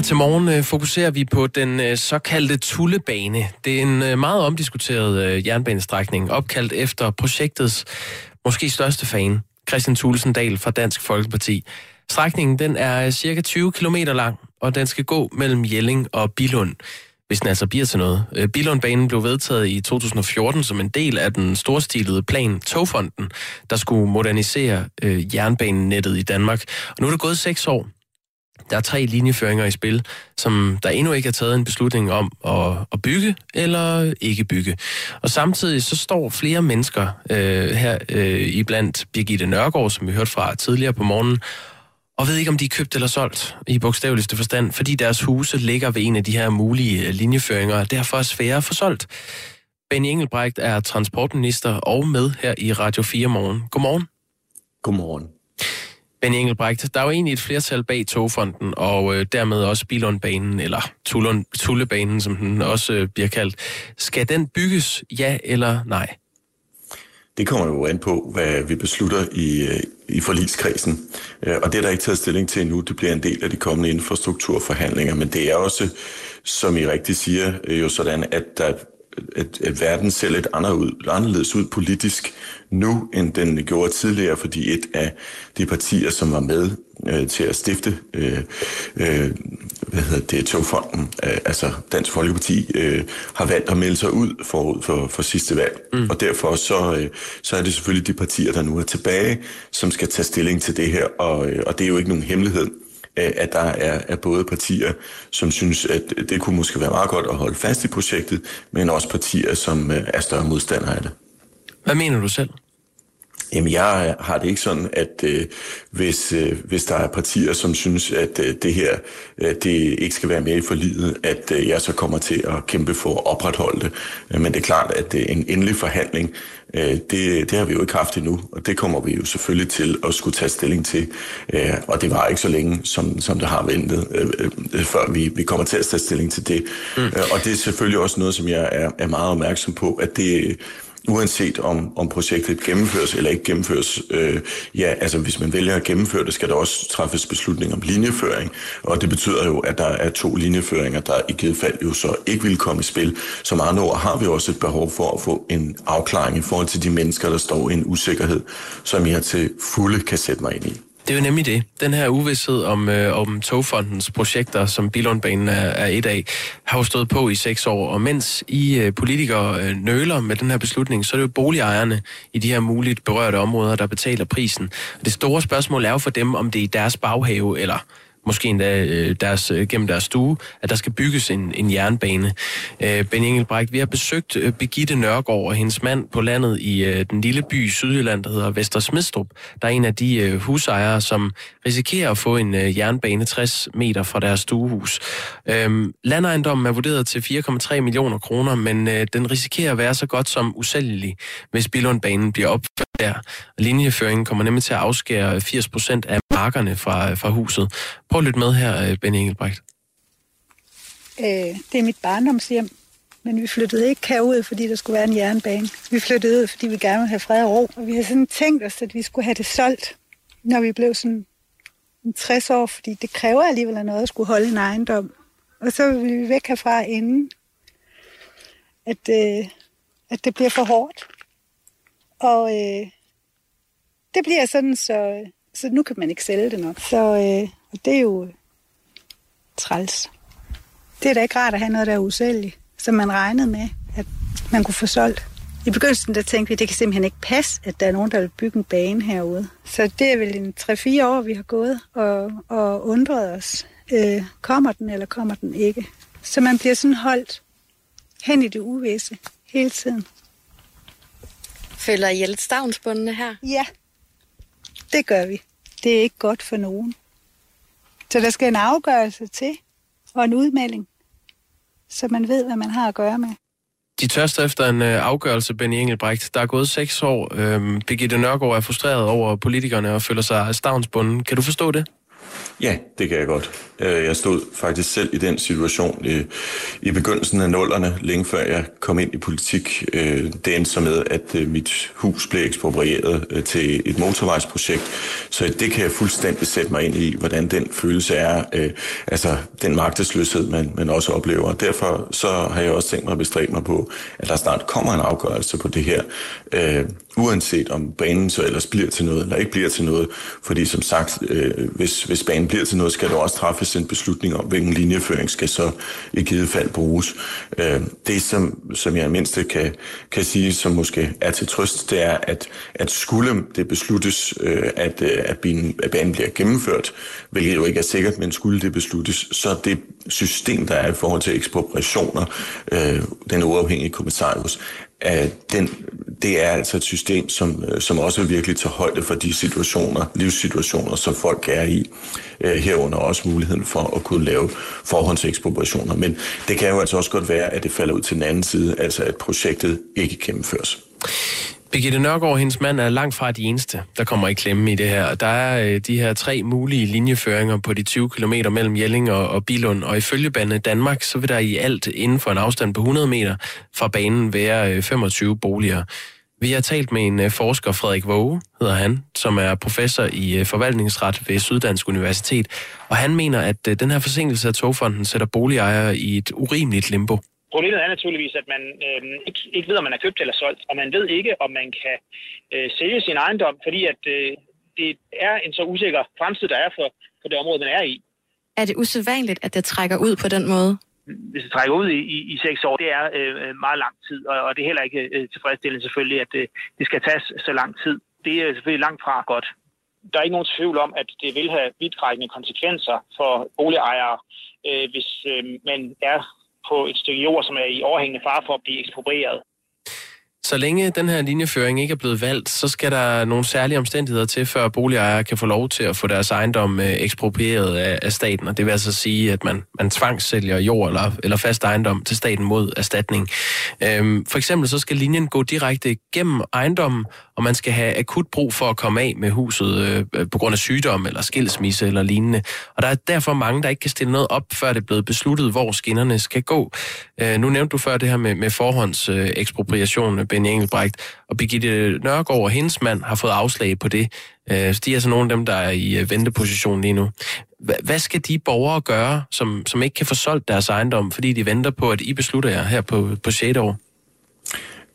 [0.00, 3.44] Her til morgen øh, fokuserer vi på den øh, såkaldte Tullebane.
[3.64, 7.84] Det er en øh, meget omdiskuteret øh, jernbanestrækning, opkaldt efter projektets
[8.44, 11.64] måske største fan, Christian Tulsendal fra Dansk Folkeparti.
[12.10, 16.32] Strækningen den er øh, cirka 20 km lang, og den skal gå mellem Jelling og
[16.32, 16.74] Bilund
[17.26, 18.24] hvis den altså bliver til noget.
[18.36, 23.30] Øh, Bilundbanen blev vedtaget i 2014 som en del af den storstilede plan Togfonden,
[23.70, 26.64] der skulle modernisere øh, jernbanenettet i Danmark.
[26.88, 27.88] Og nu er det gået seks år.
[28.70, 30.04] Der er tre linjeføringer i spil,
[30.38, 34.76] som der endnu ikke er taget en beslutning om at, at bygge eller ikke bygge.
[35.22, 40.30] Og samtidig så står flere mennesker øh, her øh, iblandt Birgitte Nørgaard, som vi hørte
[40.30, 41.40] fra tidligere på morgenen,
[42.18, 45.56] og ved ikke, om de er købt eller solgt i bogstaveligste forstand, fordi deres huse
[45.56, 48.74] ligger ved en af de her mulige øh, linjeføringer, og derfor er svære at få
[48.74, 49.06] solgt.
[49.90, 53.62] Benny Engelbrecht er transportminister og med her i Radio 4 morgen.
[53.70, 54.08] Godmorgen.
[54.82, 55.39] Godmorgen.
[56.20, 60.60] Benny Engelbrecht, der er jo egentlig et flertal bag Togfonden, og øh, dermed også Bilundbanen,
[60.60, 63.56] eller Tullund, Tullebanen, som den også øh, bliver kaldt.
[63.98, 66.16] Skal den bygges, ja eller nej?
[67.36, 71.00] Det kommer jo an på, hvad vi beslutter i, øh, i forligskredsen.
[71.42, 72.80] Øh, og det er der ikke taget stilling til endnu.
[72.80, 75.14] Det bliver en del af de kommende infrastrukturforhandlinger.
[75.14, 75.88] Men det er også,
[76.44, 78.74] som I rigtigt siger, øh, jo sådan, at der
[79.36, 82.34] at, at verden ser lidt anderledes ud politisk
[82.70, 85.12] nu, end den gjorde tidligere, fordi et af
[85.58, 86.70] de partier, som var med
[87.06, 88.38] øh, til at stifte øh,
[88.96, 89.30] øh,
[89.86, 94.44] hvad hedder det, Togfonden, øh, altså Dansk Folkeparti, øh, har valgt at melde sig ud
[94.44, 95.80] forud for, for sidste valg.
[95.92, 96.10] Mm.
[96.10, 97.08] Og derfor så, øh,
[97.42, 100.76] så er det selvfølgelig de partier, der nu er tilbage, som skal tage stilling til
[100.76, 102.70] det her, og, øh, og det er jo ikke nogen hemmelighed
[103.16, 104.92] Øh, at der er, er både partier,
[105.30, 108.90] som synes, at det kunne måske være meget godt at holde fast i projektet, men
[108.90, 111.10] også partier, som øh, er større modstandere af det.
[111.84, 112.50] Hvad mener du selv?
[113.54, 115.46] Jamen, jeg har det ikke sådan, at øh,
[115.90, 118.96] hvis, øh, hvis der er partier, som synes, at øh, det her
[119.38, 122.66] øh, det ikke skal være med i forlidet, at øh, jeg så kommer til at
[122.66, 123.92] kæmpe for at opretholde det.
[124.40, 126.30] Men det er klart, at øh, en endelig forhandling,
[126.74, 129.68] øh, det, det har vi jo ikke haft endnu, og det kommer vi jo selvfølgelig
[129.68, 131.08] til at skulle tage stilling til.
[131.52, 135.10] Øh, og det var ikke så længe, som, som det har ventet, øh, øh, før
[135.10, 136.64] vi, vi kommer til at tage stilling til det.
[136.96, 137.02] Mm.
[137.02, 140.16] Øh, og det er selvfølgelig også noget, som jeg er, er meget opmærksom på, at
[140.16, 140.58] det
[141.08, 144.02] uanset om, om projektet gennemføres eller ikke gennemføres.
[144.10, 144.40] Øh,
[144.74, 148.50] ja, altså hvis man vælger at gennemføre det, skal der også træffes beslutning om linjeføring,
[148.82, 152.14] og det betyder jo, at der er to linjeføringer, der i givet fald jo så
[152.26, 153.16] ikke vil komme i spil.
[153.42, 156.66] Som andre ord har vi også et behov for at få en afklaring i forhold
[156.66, 158.40] til de mennesker, der står i en usikkerhed,
[158.84, 160.89] som jeg til fulde kan sætte mig ind i.
[161.06, 161.62] Det er jo nemlig det.
[161.80, 166.24] Den her uvidshed om, øh, om Togfondens projekter, som Bilundbanen er, er et af,
[166.64, 167.88] har jo stået på i seks år.
[167.88, 171.32] Og mens I øh, politikere øh, nøler med den her beslutning, så er det jo
[171.34, 172.02] boligejerne
[172.32, 174.70] i de her muligt berørte områder, der betaler prisen.
[175.04, 177.84] Det store spørgsmål er jo for dem, om det er i deres baghave, eller
[178.30, 182.32] måske endda øh, deres, øh, gennem deres stue, at der skal bygges en, en jernbane.
[182.80, 186.84] Øh, ben Engelbrecht, vi har besøgt øh, Begitte Nørgaard og hendes mand på landet i
[186.84, 189.26] øh, den lille by i Sydjylland, der hedder Vester Smidstrup.
[189.62, 191.32] Der er en af de øh, husejere, som
[191.66, 195.00] risikerer at få en øh, jernbane 60 meter fra deres stuehus.
[195.46, 200.06] Øh, landejendommen er vurderet til 4,3 millioner kroner, men øh, den risikerer at være så
[200.06, 201.16] godt som usælgelig,
[201.50, 203.14] hvis Billundbanen bliver opført der.
[203.58, 207.72] Linjeføringen kommer nemlig til at afskære 80 procent af markerne fra, fra huset.
[208.10, 209.62] Prøv at lytte med her, øh, Benny Engelbrecht.
[211.20, 211.26] Øh,
[211.72, 212.68] det er mit barndomshjem,
[213.22, 215.68] men vi flyttede ikke herud, fordi der skulle være en jernbane.
[215.90, 217.68] Vi flyttede ud, fordi vi gerne ville have fred og ro.
[217.76, 219.98] Og vi havde sådan tænkt os, at vi skulle have det solgt,
[220.42, 221.26] når vi blev sådan
[222.16, 225.12] 60 år, fordi det kræver alligevel noget at skulle holde en ejendom.
[225.60, 227.30] Og så vil vi væk herfra inden,
[228.86, 229.48] at, øh,
[230.10, 231.08] at det bliver for hårdt.
[232.18, 232.90] Og øh,
[234.14, 235.24] det bliver sådan, så,
[235.54, 236.80] så nu kan man ikke sælge det nok.
[236.80, 238.28] Så øh, og det er jo
[239.56, 240.10] træls.
[241.02, 243.68] Det er da ikke rart at have noget, der er usælgeligt, som man regnede med,
[243.96, 244.06] at
[244.52, 245.26] man kunne få solgt.
[245.66, 248.10] I begyndelsen der tænkte vi, at det kan simpelthen ikke passe, at der er nogen,
[248.10, 249.48] der vil bygge en bane herude.
[249.64, 253.66] Så det er vel en 3-4 år, vi har gået og, og undret os.
[253.92, 255.86] Øh, kommer den, eller kommer den ikke?
[256.22, 257.42] Så man bliver sådan holdt
[258.22, 260.06] hen i det uvisse hele tiden.
[261.70, 263.34] Føler I lidt stavnsbundne her?
[263.42, 263.64] Ja,
[264.92, 265.42] det gør vi.
[265.84, 266.94] Det er ikke godt for nogen.
[268.12, 269.52] Så der skal en afgørelse til,
[270.14, 270.88] og en udmelding,
[271.88, 273.28] så man ved, hvad man har at gøre med.
[274.00, 276.34] De tørster efter en øh, afgørelse, Benny Engelbrecht.
[276.34, 277.28] Der er gået seks år.
[277.34, 281.24] Øhm, Birgitte Nørgaard er frustreret over politikerne og føler sig stavnsbunden.
[281.24, 281.88] Kan du forstå det?
[282.62, 283.50] Ja, det kan jeg godt.
[283.78, 286.22] Øh, jeg stod faktisk selv i den situation i,
[286.82, 289.84] i begyndelsen af nullerne, længe før jeg kom ind i politik.
[289.92, 294.82] Øh, det endte så med, at mit hus blev eksproprieret til et motorvejsprojekt,
[295.30, 298.44] så det kan jeg fuldstændig sætte mig ind i, hvordan den følelse er,
[299.06, 301.52] altså den magtesløshed, man, man også oplever.
[301.52, 304.94] Derfor så har jeg også tænkt mig at bestræbe mig på, at der snart kommer
[304.94, 306.02] en afgørelse på det her,
[307.16, 310.08] uanset om banen så ellers bliver til noget eller ikke bliver til noget,
[310.42, 313.86] fordi som sagt, øh, hvis, hvis banen bliver til noget, skal der også træffes en
[313.86, 315.70] beslutning om, hvilken linjeføring skal så
[316.12, 317.14] i givet fald bruges.
[317.58, 319.74] Øh, det, som, som jeg mindst kan,
[320.10, 324.70] kan sige, som måske er til trøst, det er, at, at skulle det besluttes, øh,
[324.76, 326.92] at, øh, at, banen, at banen bliver gennemført,
[327.30, 329.78] hvilket jo ikke er sikkert, men skulle det besluttes, så det
[330.08, 332.24] system, der er i forhold til ekspropriationer,
[332.72, 334.58] øh, den uafhængige kommissarius,
[335.52, 335.86] den,
[336.22, 340.04] det er altså et system, som, øh, som også virkelig tager højde for de situationer,
[340.14, 341.90] livssituationer, som folk er i.
[342.40, 344.50] Øh, herunder også muligheden for at kunne lave
[344.84, 345.94] forhåndsekspropriationer.
[345.94, 346.16] Men
[346.48, 348.74] det kan jo altså også godt være, at det falder ud til den anden side,
[348.78, 350.84] altså at projektet ikke gennemføres.
[351.72, 354.74] Birgitte Nørgaard og hendes mand er langt fra de eneste, der kommer i klemme i
[354.74, 355.14] det her.
[355.14, 359.28] Der er øh, de her tre mulige linjeføringer på de 20 km mellem Jelling og,
[359.28, 362.74] og Bilund, og ifølge Bane Danmark, så vil der i alt inden for en afstand
[362.74, 363.36] på 100 meter
[363.76, 365.84] fra banen være øh, 25 boliger.
[366.40, 370.38] Vi har talt med en øh, forsker, Frederik Våge, hedder han, som er professor i
[370.38, 372.48] øh, forvaltningsret ved Syddansk Universitet,
[372.88, 376.90] og han mener, at øh, den her forsinkelse af togfonden sætter boligejere i et urimeligt
[376.90, 377.18] limbo.
[377.54, 380.62] Problemet er naturligvis, at man øh, ikke, ikke ved, om man er købt eller solgt,
[380.68, 381.96] og man ved ikke, om man kan
[382.54, 384.32] øh, sælge sin ejendom, fordi at øh,
[384.76, 386.86] det er en så usikker fremtid, der er for,
[387.20, 388.02] for det område, man er i.
[388.56, 390.78] Er det usædvanligt, at det trækker ud på den måde?
[391.32, 394.26] Hvis det trækker ud i, i, i seks år, det er øh, meget lang tid,
[394.26, 396.46] og, og det er heller ikke øh, tilfredsstillende selvfølgelig, at øh,
[396.78, 397.94] det skal tages så lang tid.
[398.24, 399.46] Det er selvfølgelig langt fra godt.
[400.12, 404.18] Der er ikke nogen tvivl om, at det vil have vidtrækkende konsekvenser for boligejere,
[404.68, 405.80] øh, hvis øh, man
[406.12, 406.20] er
[406.68, 409.42] på et stykke jord, som er i overhængende fare for at blive eksproprieret.
[410.50, 414.26] Så længe den her linjeføring ikke er blevet valgt, så skal der nogle særlige omstændigheder
[414.26, 418.48] til, før boligejere kan få lov til at få deres ejendom øh, eksproprieret af, staten.
[418.48, 422.16] Og det vil altså sige, at man, man tvangssælger jord eller, eller fast ejendom til
[422.16, 423.28] staten mod erstatning.
[423.82, 427.04] Øhm, for eksempel så skal linjen gå direkte gennem ejendommen,
[427.36, 429.78] og man skal have akut brug for at komme af med huset
[430.14, 432.42] øh, på grund af sygdom eller skilsmisse eller lignende.
[432.76, 435.04] Og der er derfor mange, der ikke kan stille noget op, før det er blevet
[435.04, 436.72] besluttet, hvor skinnerne skal gå.
[437.20, 440.96] Øh, nu nævnte du før det her med, med forhånds øh, ekspropriation, Benny Engelbrecht,
[441.28, 444.12] og Birgitte Nørgaard og hendes mand har fået afslag på det.
[444.50, 447.10] Øh, så de er altså nogle af dem, der er i øh, venteposition lige nu.
[447.82, 451.46] Hvad skal de borgere gøre, som, som ikke kan få solgt deres ejendom, fordi de
[451.46, 453.58] venter på, at I beslutter jer her på, på 6.
[453.58, 453.76] år?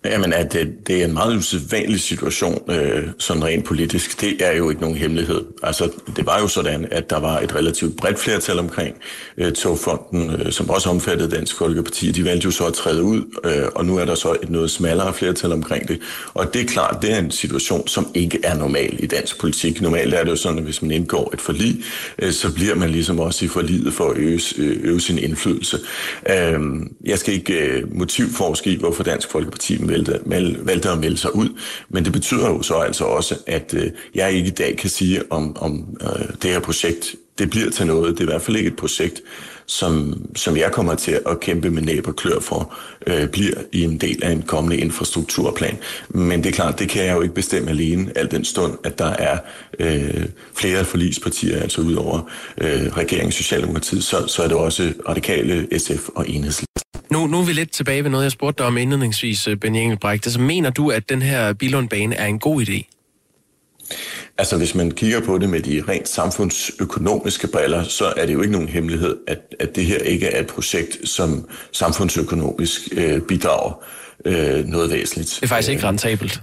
[0.06, 4.52] Jamen, at det, det er en meget usædvanlig situation, øh, sådan rent politisk, det er
[4.52, 5.42] jo ikke nogen hemmelighed.
[5.64, 8.96] Altså, det var jo sådan, at der var et relativt bredt flertal omkring
[9.38, 12.12] øh, togfonden, øh, som også omfattede Dansk Folkeparti.
[12.12, 14.72] De valgte jo så at træde ud, øh, og nu er der så et noget
[14.72, 16.00] smallere flertal omkring det.
[16.34, 19.82] Og det er klart, det er en situation, som ikke er normal i dansk politik.
[19.82, 21.84] Normalt er det jo sådan, at hvis man indgår et forlig,
[22.20, 25.18] øh, så bliver man ligesom også i forliget for at øh, øge, øh, øve sin
[25.18, 25.80] indflydelse.
[26.30, 26.60] Øh,
[27.06, 31.50] jeg skal ikke øh, motivforske i, hvorfor Dansk Folkeparti valgte, valgte at melde sig ud.
[31.90, 35.32] Men det betyder jo så altså også, at øh, jeg ikke i dag kan sige,
[35.32, 38.14] om, om øh, det her projekt det bliver til noget.
[38.14, 39.22] Det er i hvert fald ikke et projekt,
[39.66, 42.76] som, som jeg kommer til at kæmpe med næb og klør for,
[43.08, 45.78] øh, bliver i en del af en kommende infrastrukturplan.
[46.10, 49.00] Men det er klart, det kan jeg jo ikke bestemme alene, al den stund, at
[49.00, 49.38] der er
[49.80, 55.80] øh, flere forligspartier, altså ud over øh, regeringen Socialdemokratiet, så, så er det også radikale,
[55.80, 56.95] SF og enhedslisten.
[57.12, 59.78] Nu, nu er vi lidt tilbage ved noget, jeg spurgte dig om indledningsvis, øh, Benny
[59.78, 60.26] Engelbrecht.
[60.26, 62.92] Altså, mener du, at den her Bilundbane er en god idé?
[64.38, 68.42] Altså hvis man kigger på det med de rent samfundsøkonomiske briller, så er det jo
[68.42, 73.84] ikke nogen hemmelighed, at, at det her ikke er et projekt, som samfundsøkonomisk øh, bidrager
[74.26, 75.30] øh, noget væsentligt.
[75.30, 76.42] Det er faktisk ikke rentabelt.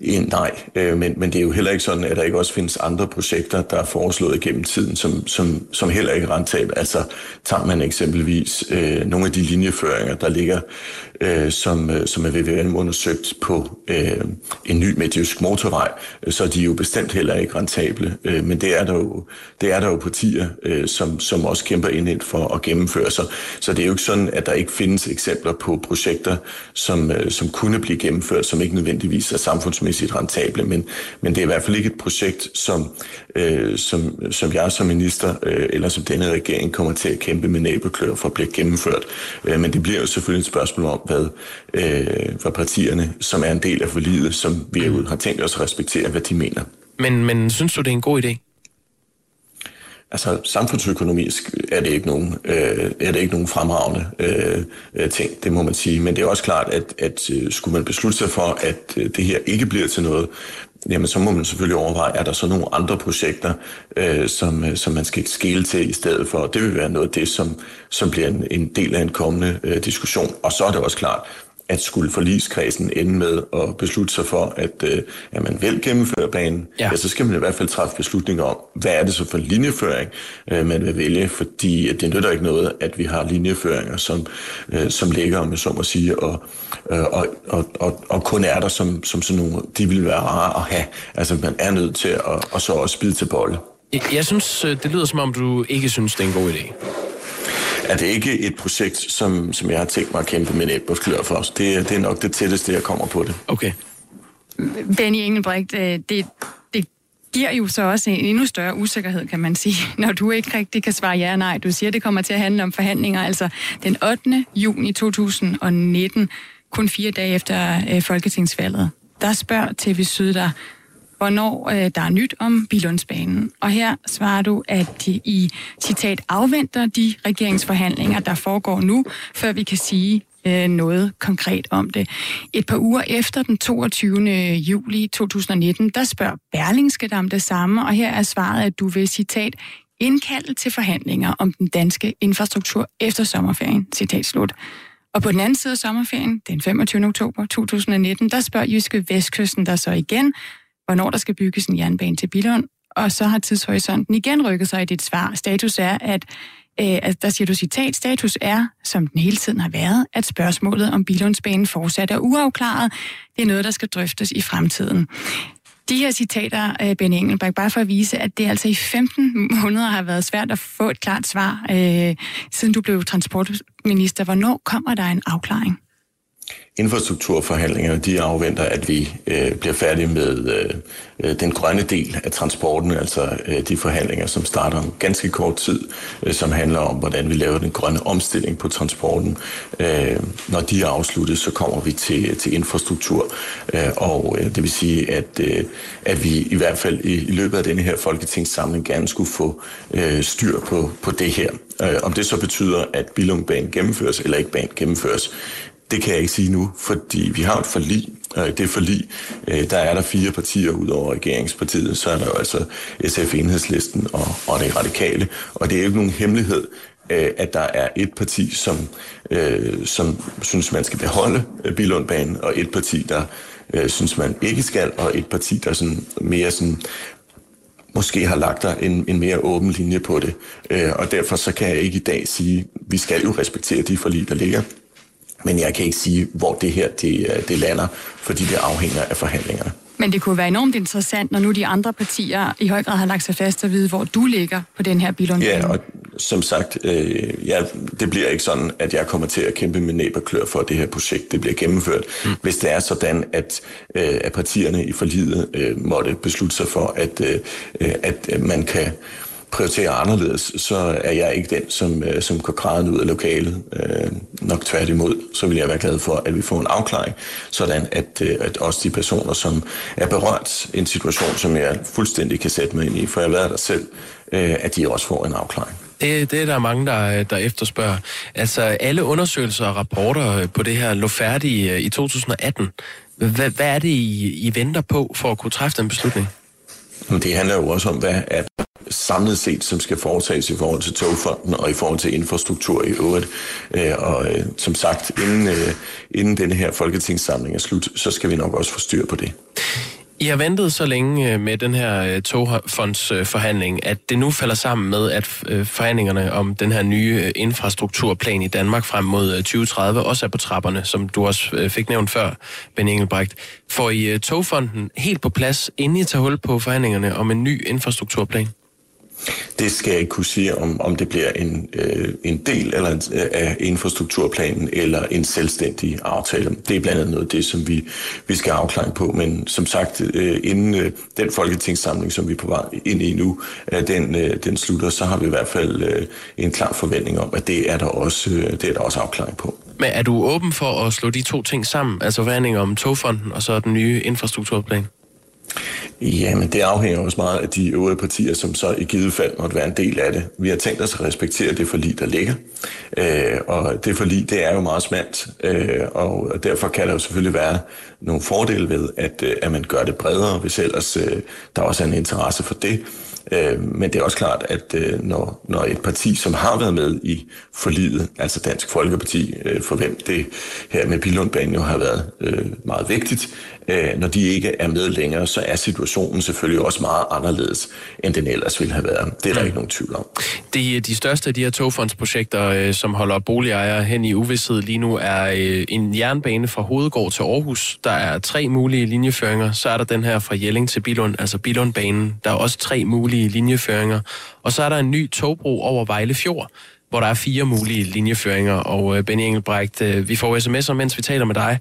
[0.00, 2.76] Nej, øh, men, men det er jo heller ikke sådan, at der ikke også findes
[2.76, 6.78] andre projekter, der er foreslået gennem tiden, som, som, som heller ikke er rentabelt.
[6.78, 7.04] Altså
[7.44, 10.60] tager man eksempelvis øh, nogle af de linjeføringer, der ligger,
[11.20, 14.24] øh, som, øh, som er VVM undersøgt på øh,
[14.64, 15.88] en ny midtjysk motorvej,
[16.26, 18.16] øh, så er de jo bestemt heller ikke rentable.
[18.24, 19.24] Øh, men det er der jo,
[19.60, 23.24] det er der jo partier, øh, som, som også kæmper ind for at gennemføre sig.
[23.60, 26.36] Så det er jo ikke sådan, at der ikke findes eksempler på projekter,
[26.74, 30.84] som, øh, som kunne blive gennemført, som ikke nødvendigvis er samfundsmæssigt rentable, men,
[31.20, 32.92] men det er i hvert fald ikke et projekt, som,
[33.36, 37.48] øh, som, som jeg som minister øh, eller som denne regering kommer til at kæmpe
[37.48, 39.04] med næbeklør for at blive gennemført.
[39.44, 41.28] Øh, men det bliver jo selvfølgelig et spørgsmål om, hvad,
[41.74, 45.06] øh, hvad partierne, som er en del af forliget, som vi mm.
[45.06, 46.62] har tænkt os at respektere, hvad de mener.
[46.98, 48.36] Men, men synes du, det er en god idé?
[50.12, 54.06] Altså samfundsøkonomisk er det ikke nogen, øh, er det ikke nogen fremragende
[54.94, 56.00] øh, ting, det må man sige.
[56.00, 59.10] Men det er også klart, at, at øh, skulle man beslutte sig for, at øh,
[59.16, 60.28] det her ikke bliver til noget,
[60.88, 63.54] jamen så må man selvfølgelig overveje, er der så nogle andre projekter,
[63.96, 66.46] øh, som, øh, som man skal skele til i stedet for.
[66.46, 69.60] Det vil være noget af det, som, som bliver en, en del af en kommende
[69.62, 70.34] øh, diskussion.
[70.42, 71.20] Og så er det også klart,
[71.70, 76.28] at skulle forligskredsen ende med at beslutte sig for, at, øh, at man vil gennemføre
[76.32, 76.88] planen, ja.
[76.90, 79.38] ja, så skal man i hvert fald træffe beslutninger om, hvad er det så for
[79.38, 80.10] linjeføring,
[80.52, 84.26] øh, man vil vælge, fordi det nytter ikke noget, at vi har linjeføringer, som,
[84.72, 86.42] øh, som ligger, om så må sige, og,
[86.92, 90.20] øh, og, og, og, og kun er der som, som sådan nogle, de vil være
[90.20, 90.84] rare at have.
[91.14, 93.58] Altså man er nødt til at og så også spide til bolle.
[93.92, 96.50] Jeg, jeg synes, øh, det lyder som om, du ikke synes, det er en god
[96.50, 96.72] idé
[97.90, 101.00] er det ikke et projekt, som, som jeg har tænkt mig at kæmpe med et
[101.00, 101.36] klør for.
[101.36, 103.34] Det, det er nok det tætteste, jeg kommer på det.
[103.48, 103.72] Okay.
[104.96, 106.26] Benny Engelbrecht, øh, det,
[106.74, 106.86] det
[107.32, 110.82] giver jo så også en endnu større usikkerhed, kan man sige, når du ikke rigtig
[110.82, 111.58] kan svare ja og nej.
[111.58, 113.22] Du siger, det kommer til at handle om forhandlinger.
[113.22, 113.48] Altså
[113.82, 114.44] den 8.
[114.54, 116.28] juni 2019,
[116.70, 120.50] kun fire dage efter øh, folketingsvalget, der spørger TV Syd dig,
[121.20, 123.52] hvornår øh, der er nyt om Bilundsbanen.
[123.60, 125.50] Og her svarer du, at de i
[125.82, 131.90] citat afventer de regeringsforhandlinger, der foregår nu, før vi kan sige øh, noget konkret om
[131.90, 132.08] det.
[132.52, 134.20] Et par uger efter den 22.
[134.54, 138.88] juli 2019, der spørger Berlingske dig om det samme, og her er svaret, at du
[138.88, 139.54] vil citat
[140.00, 143.86] indkalde til forhandlinger om den danske infrastruktur efter sommerferien.
[143.94, 144.52] Citat slut.
[145.14, 147.06] Og på den anden side af sommerferien, den 25.
[147.06, 150.32] oktober 2019, der spørger Jyske Vestkysten der så igen,
[150.90, 152.64] hvornår der skal bygges en jernbane til Billund,
[152.96, 155.32] og så har tidshorisonten igen rykket sig i dit svar.
[155.34, 156.24] Status er, at
[156.80, 160.92] øh, der siger du citat, status er, som den hele tiden har været, at spørgsmålet
[160.92, 162.92] om Billundsbanen fortsat er uafklaret.
[163.36, 165.08] Det er noget, der skal drøftes i fremtiden.
[165.88, 169.50] De her citater, øh, Ben Engelberg, bare for at vise, at det altså i 15
[169.62, 172.16] måneder har været svært at få et klart svar, øh,
[172.52, 174.24] siden du blev transportminister.
[174.24, 175.78] Hvornår kommer der en afklaring?
[176.78, 180.74] Infrastrukturforhandlingerne, de afventer, at vi øh, bliver færdige med øh,
[181.24, 185.56] øh, den grønne del af transporten, altså øh, de forhandlinger, som starter om ganske kort
[185.56, 185.80] tid,
[186.22, 189.38] øh, som handler om, hvordan vi laver den grønne omstilling på transporten.
[189.80, 190.16] Øh,
[190.48, 193.32] når de er afsluttet, så kommer vi til, til infrastruktur,
[193.74, 195.64] øh, og øh, det vil sige, at, øh,
[196.02, 199.62] at vi i hvert fald i, i løbet af denne her folketingssamling gerne skulle få
[199.94, 201.50] øh, styr på, på det her.
[201.82, 205.30] Øh, om det så betyder, at Billungbanen gennemføres eller ikke banen gennemføres,
[205.90, 208.08] det kan jeg ikke sige nu, fordi vi har et forlig.
[208.36, 209.08] Øh, det forlig,
[209.48, 212.64] øh, der er der fire partier ud over regeringspartiet, så er der jo altså
[213.06, 215.28] SF, Enhedslisten og, og det radikale.
[215.54, 216.68] Og det er jo ikke nogen hemmelighed,
[217.10, 218.76] øh, at der er et parti, som,
[219.30, 221.42] øh, som synes, man skal beholde
[221.76, 223.22] Bilundbanen, og et parti, der
[223.86, 226.82] synes, man ikke skal, og et parti, der sådan mere sådan
[227.94, 230.34] måske har lagt der en, en mere åben linje på det.
[230.92, 234.28] og derfor så kan jeg ikke i dag sige, vi skal jo respektere de forlig,
[234.28, 234.62] der ligger.
[235.44, 239.02] Men jeg kan ikke sige, hvor det her det, øh, det lander, fordi det afhænger
[239.02, 239.72] af forhandlingerne.
[240.00, 243.06] Men det kunne være enormt interessant, når nu de andre partier i høj grad har
[243.06, 245.42] lagt sig fast at vide, hvor du ligger på den her bilund.
[245.42, 245.78] Ja, og
[246.16, 247.62] som sagt, øh, ja,
[248.00, 250.58] det bliver ikke sådan, at jeg kommer til at kæmpe med næb og klør for,
[250.58, 252.04] at det her projekt det bliver gennemført.
[252.24, 252.30] Mm.
[252.42, 253.60] Hvis det er sådan, at,
[253.94, 258.92] øh, at partierne i forlidet øh, måtte beslutte sig for, at, øh, at man kan
[259.52, 263.62] prioriterer anderledes, så er jeg ikke den, som, øh, som går græden ud af lokalet.
[263.72, 267.14] Øh, nok tværtimod, så vil jeg være glad for, at vi får en afklaring,
[267.50, 269.62] sådan at, øh, at også de personer, som
[269.96, 273.30] er berørt i en situation, som jeg fuldstændig kan sætte mig ind i, for jeg
[273.30, 273.86] har været der selv,
[274.32, 275.76] øh, at de også får en afklaring.
[276.00, 277.96] Det, det er der mange, der, der efterspørger.
[278.34, 282.68] Altså, alle undersøgelser og rapporter på det her lå færdige øh, i 2018.
[283.16, 286.28] Hvad, hvad er det, I, I venter på for at kunne træffe den beslutning?
[287.08, 288.42] Det handler jo også om, hvad er
[288.90, 292.90] samlet set, som skal foretages i forhold til togfonden og i forhold til infrastruktur i
[292.90, 293.28] øvrigt.
[293.74, 295.74] Øh, og øh, som sagt, inden, øh,
[296.10, 299.32] inden denne her folketingssamling er slut, så skal vi nok også få styr på det.
[300.20, 305.10] I har ventet så længe med den her togfondsforhandling, at det nu falder sammen med,
[305.10, 305.26] at
[305.66, 310.84] forhandlingerne om den her nye infrastrukturplan i Danmark frem mod 2030 også er på trapperne,
[310.84, 312.30] som du også fik nævnt før,
[312.76, 313.34] Ben Engelbrecht.
[313.70, 317.68] Får I togfonden helt på plads, inden I tager hul på forhandlingerne om en ny
[317.68, 318.48] infrastrukturplan?
[319.58, 322.90] Det skal jeg ikke kunne sige, om, om det bliver en, øh, en del eller
[322.90, 326.56] en, af infrastrukturplanen eller en selvstændig aftale.
[326.68, 327.84] Det er blandt andet noget af det, som vi,
[328.26, 329.12] vi skal afklare på.
[329.12, 333.14] Men som sagt, øh, inden øh, den folketingssamling, som vi er på vej ind i
[333.14, 333.40] nu,
[333.72, 337.20] øh, den, øh, den slutter, så har vi i hvert fald øh, en klar forventning
[337.20, 339.58] om, at det er der også, øh, det er der også afklaring på.
[339.78, 343.32] Men er du åben for at slå de to ting sammen, altså forhandlinger om togfonden
[343.32, 344.86] og så den nye infrastrukturplan?
[346.00, 349.56] Jamen, det afhænger også meget af de øvrige partier, som så i givet fald måtte
[349.56, 350.24] være en del af det.
[350.38, 352.34] Vi har tænkt os at respektere det forlig, der ligger.
[352.96, 356.98] Øh, og det forlig, det er jo meget smalt, øh, og derfor kan der jo
[356.98, 357.58] selvfølgelig være
[358.00, 361.22] nogle fordele ved, at, øh, at man gør det bredere, hvis ellers øh,
[361.56, 362.84] der også er en interesse for det.
[363.32, 366.74] Øh, men det er også klart, at øh, når, når et parti, som har været
[366.74, 370.26] med i forliget, altså Dansk Folkeparti, øh, for hvem det
[370.70, 373.28] her med Bilundbanen jo har været øh, meget vigtigt,
[373.70, 377.68] øh, når de ikke er med længere, så er situationen selvfølgelig også meget anderledes,
[378.04, 379.24] end den ellers ville have været.
[379.24, 379.46] Det er der mm.
[379.46, 380.06] ikke nogen tvivl om.
[380.54, 384.78] De, de største af de her togfondsprojekter, øh, som holder boligejere hen i uvidshed lige
[384.78, 387.78] nu, er øh, en jernbane fra Hovedgård til Aarhus.
[387.84, 389.52] Der er tre mulige linjeføringer.
[389.52, 392.14] Så er der den her fra Jelling til Bilund, altså Bilundbanen.
[392.24, 394.00] Der er også tre mulige linjeføringer.
[394.42, 396.50] Og så er der en ny togbro over Vejle Fjord
[396.90, 398.54] hvor der er fire mulige linjeføringer.
[398.54, 401.58] Og øh, Benny Engelbrecht, øh, vi får sms'er, mens vi taler med dig.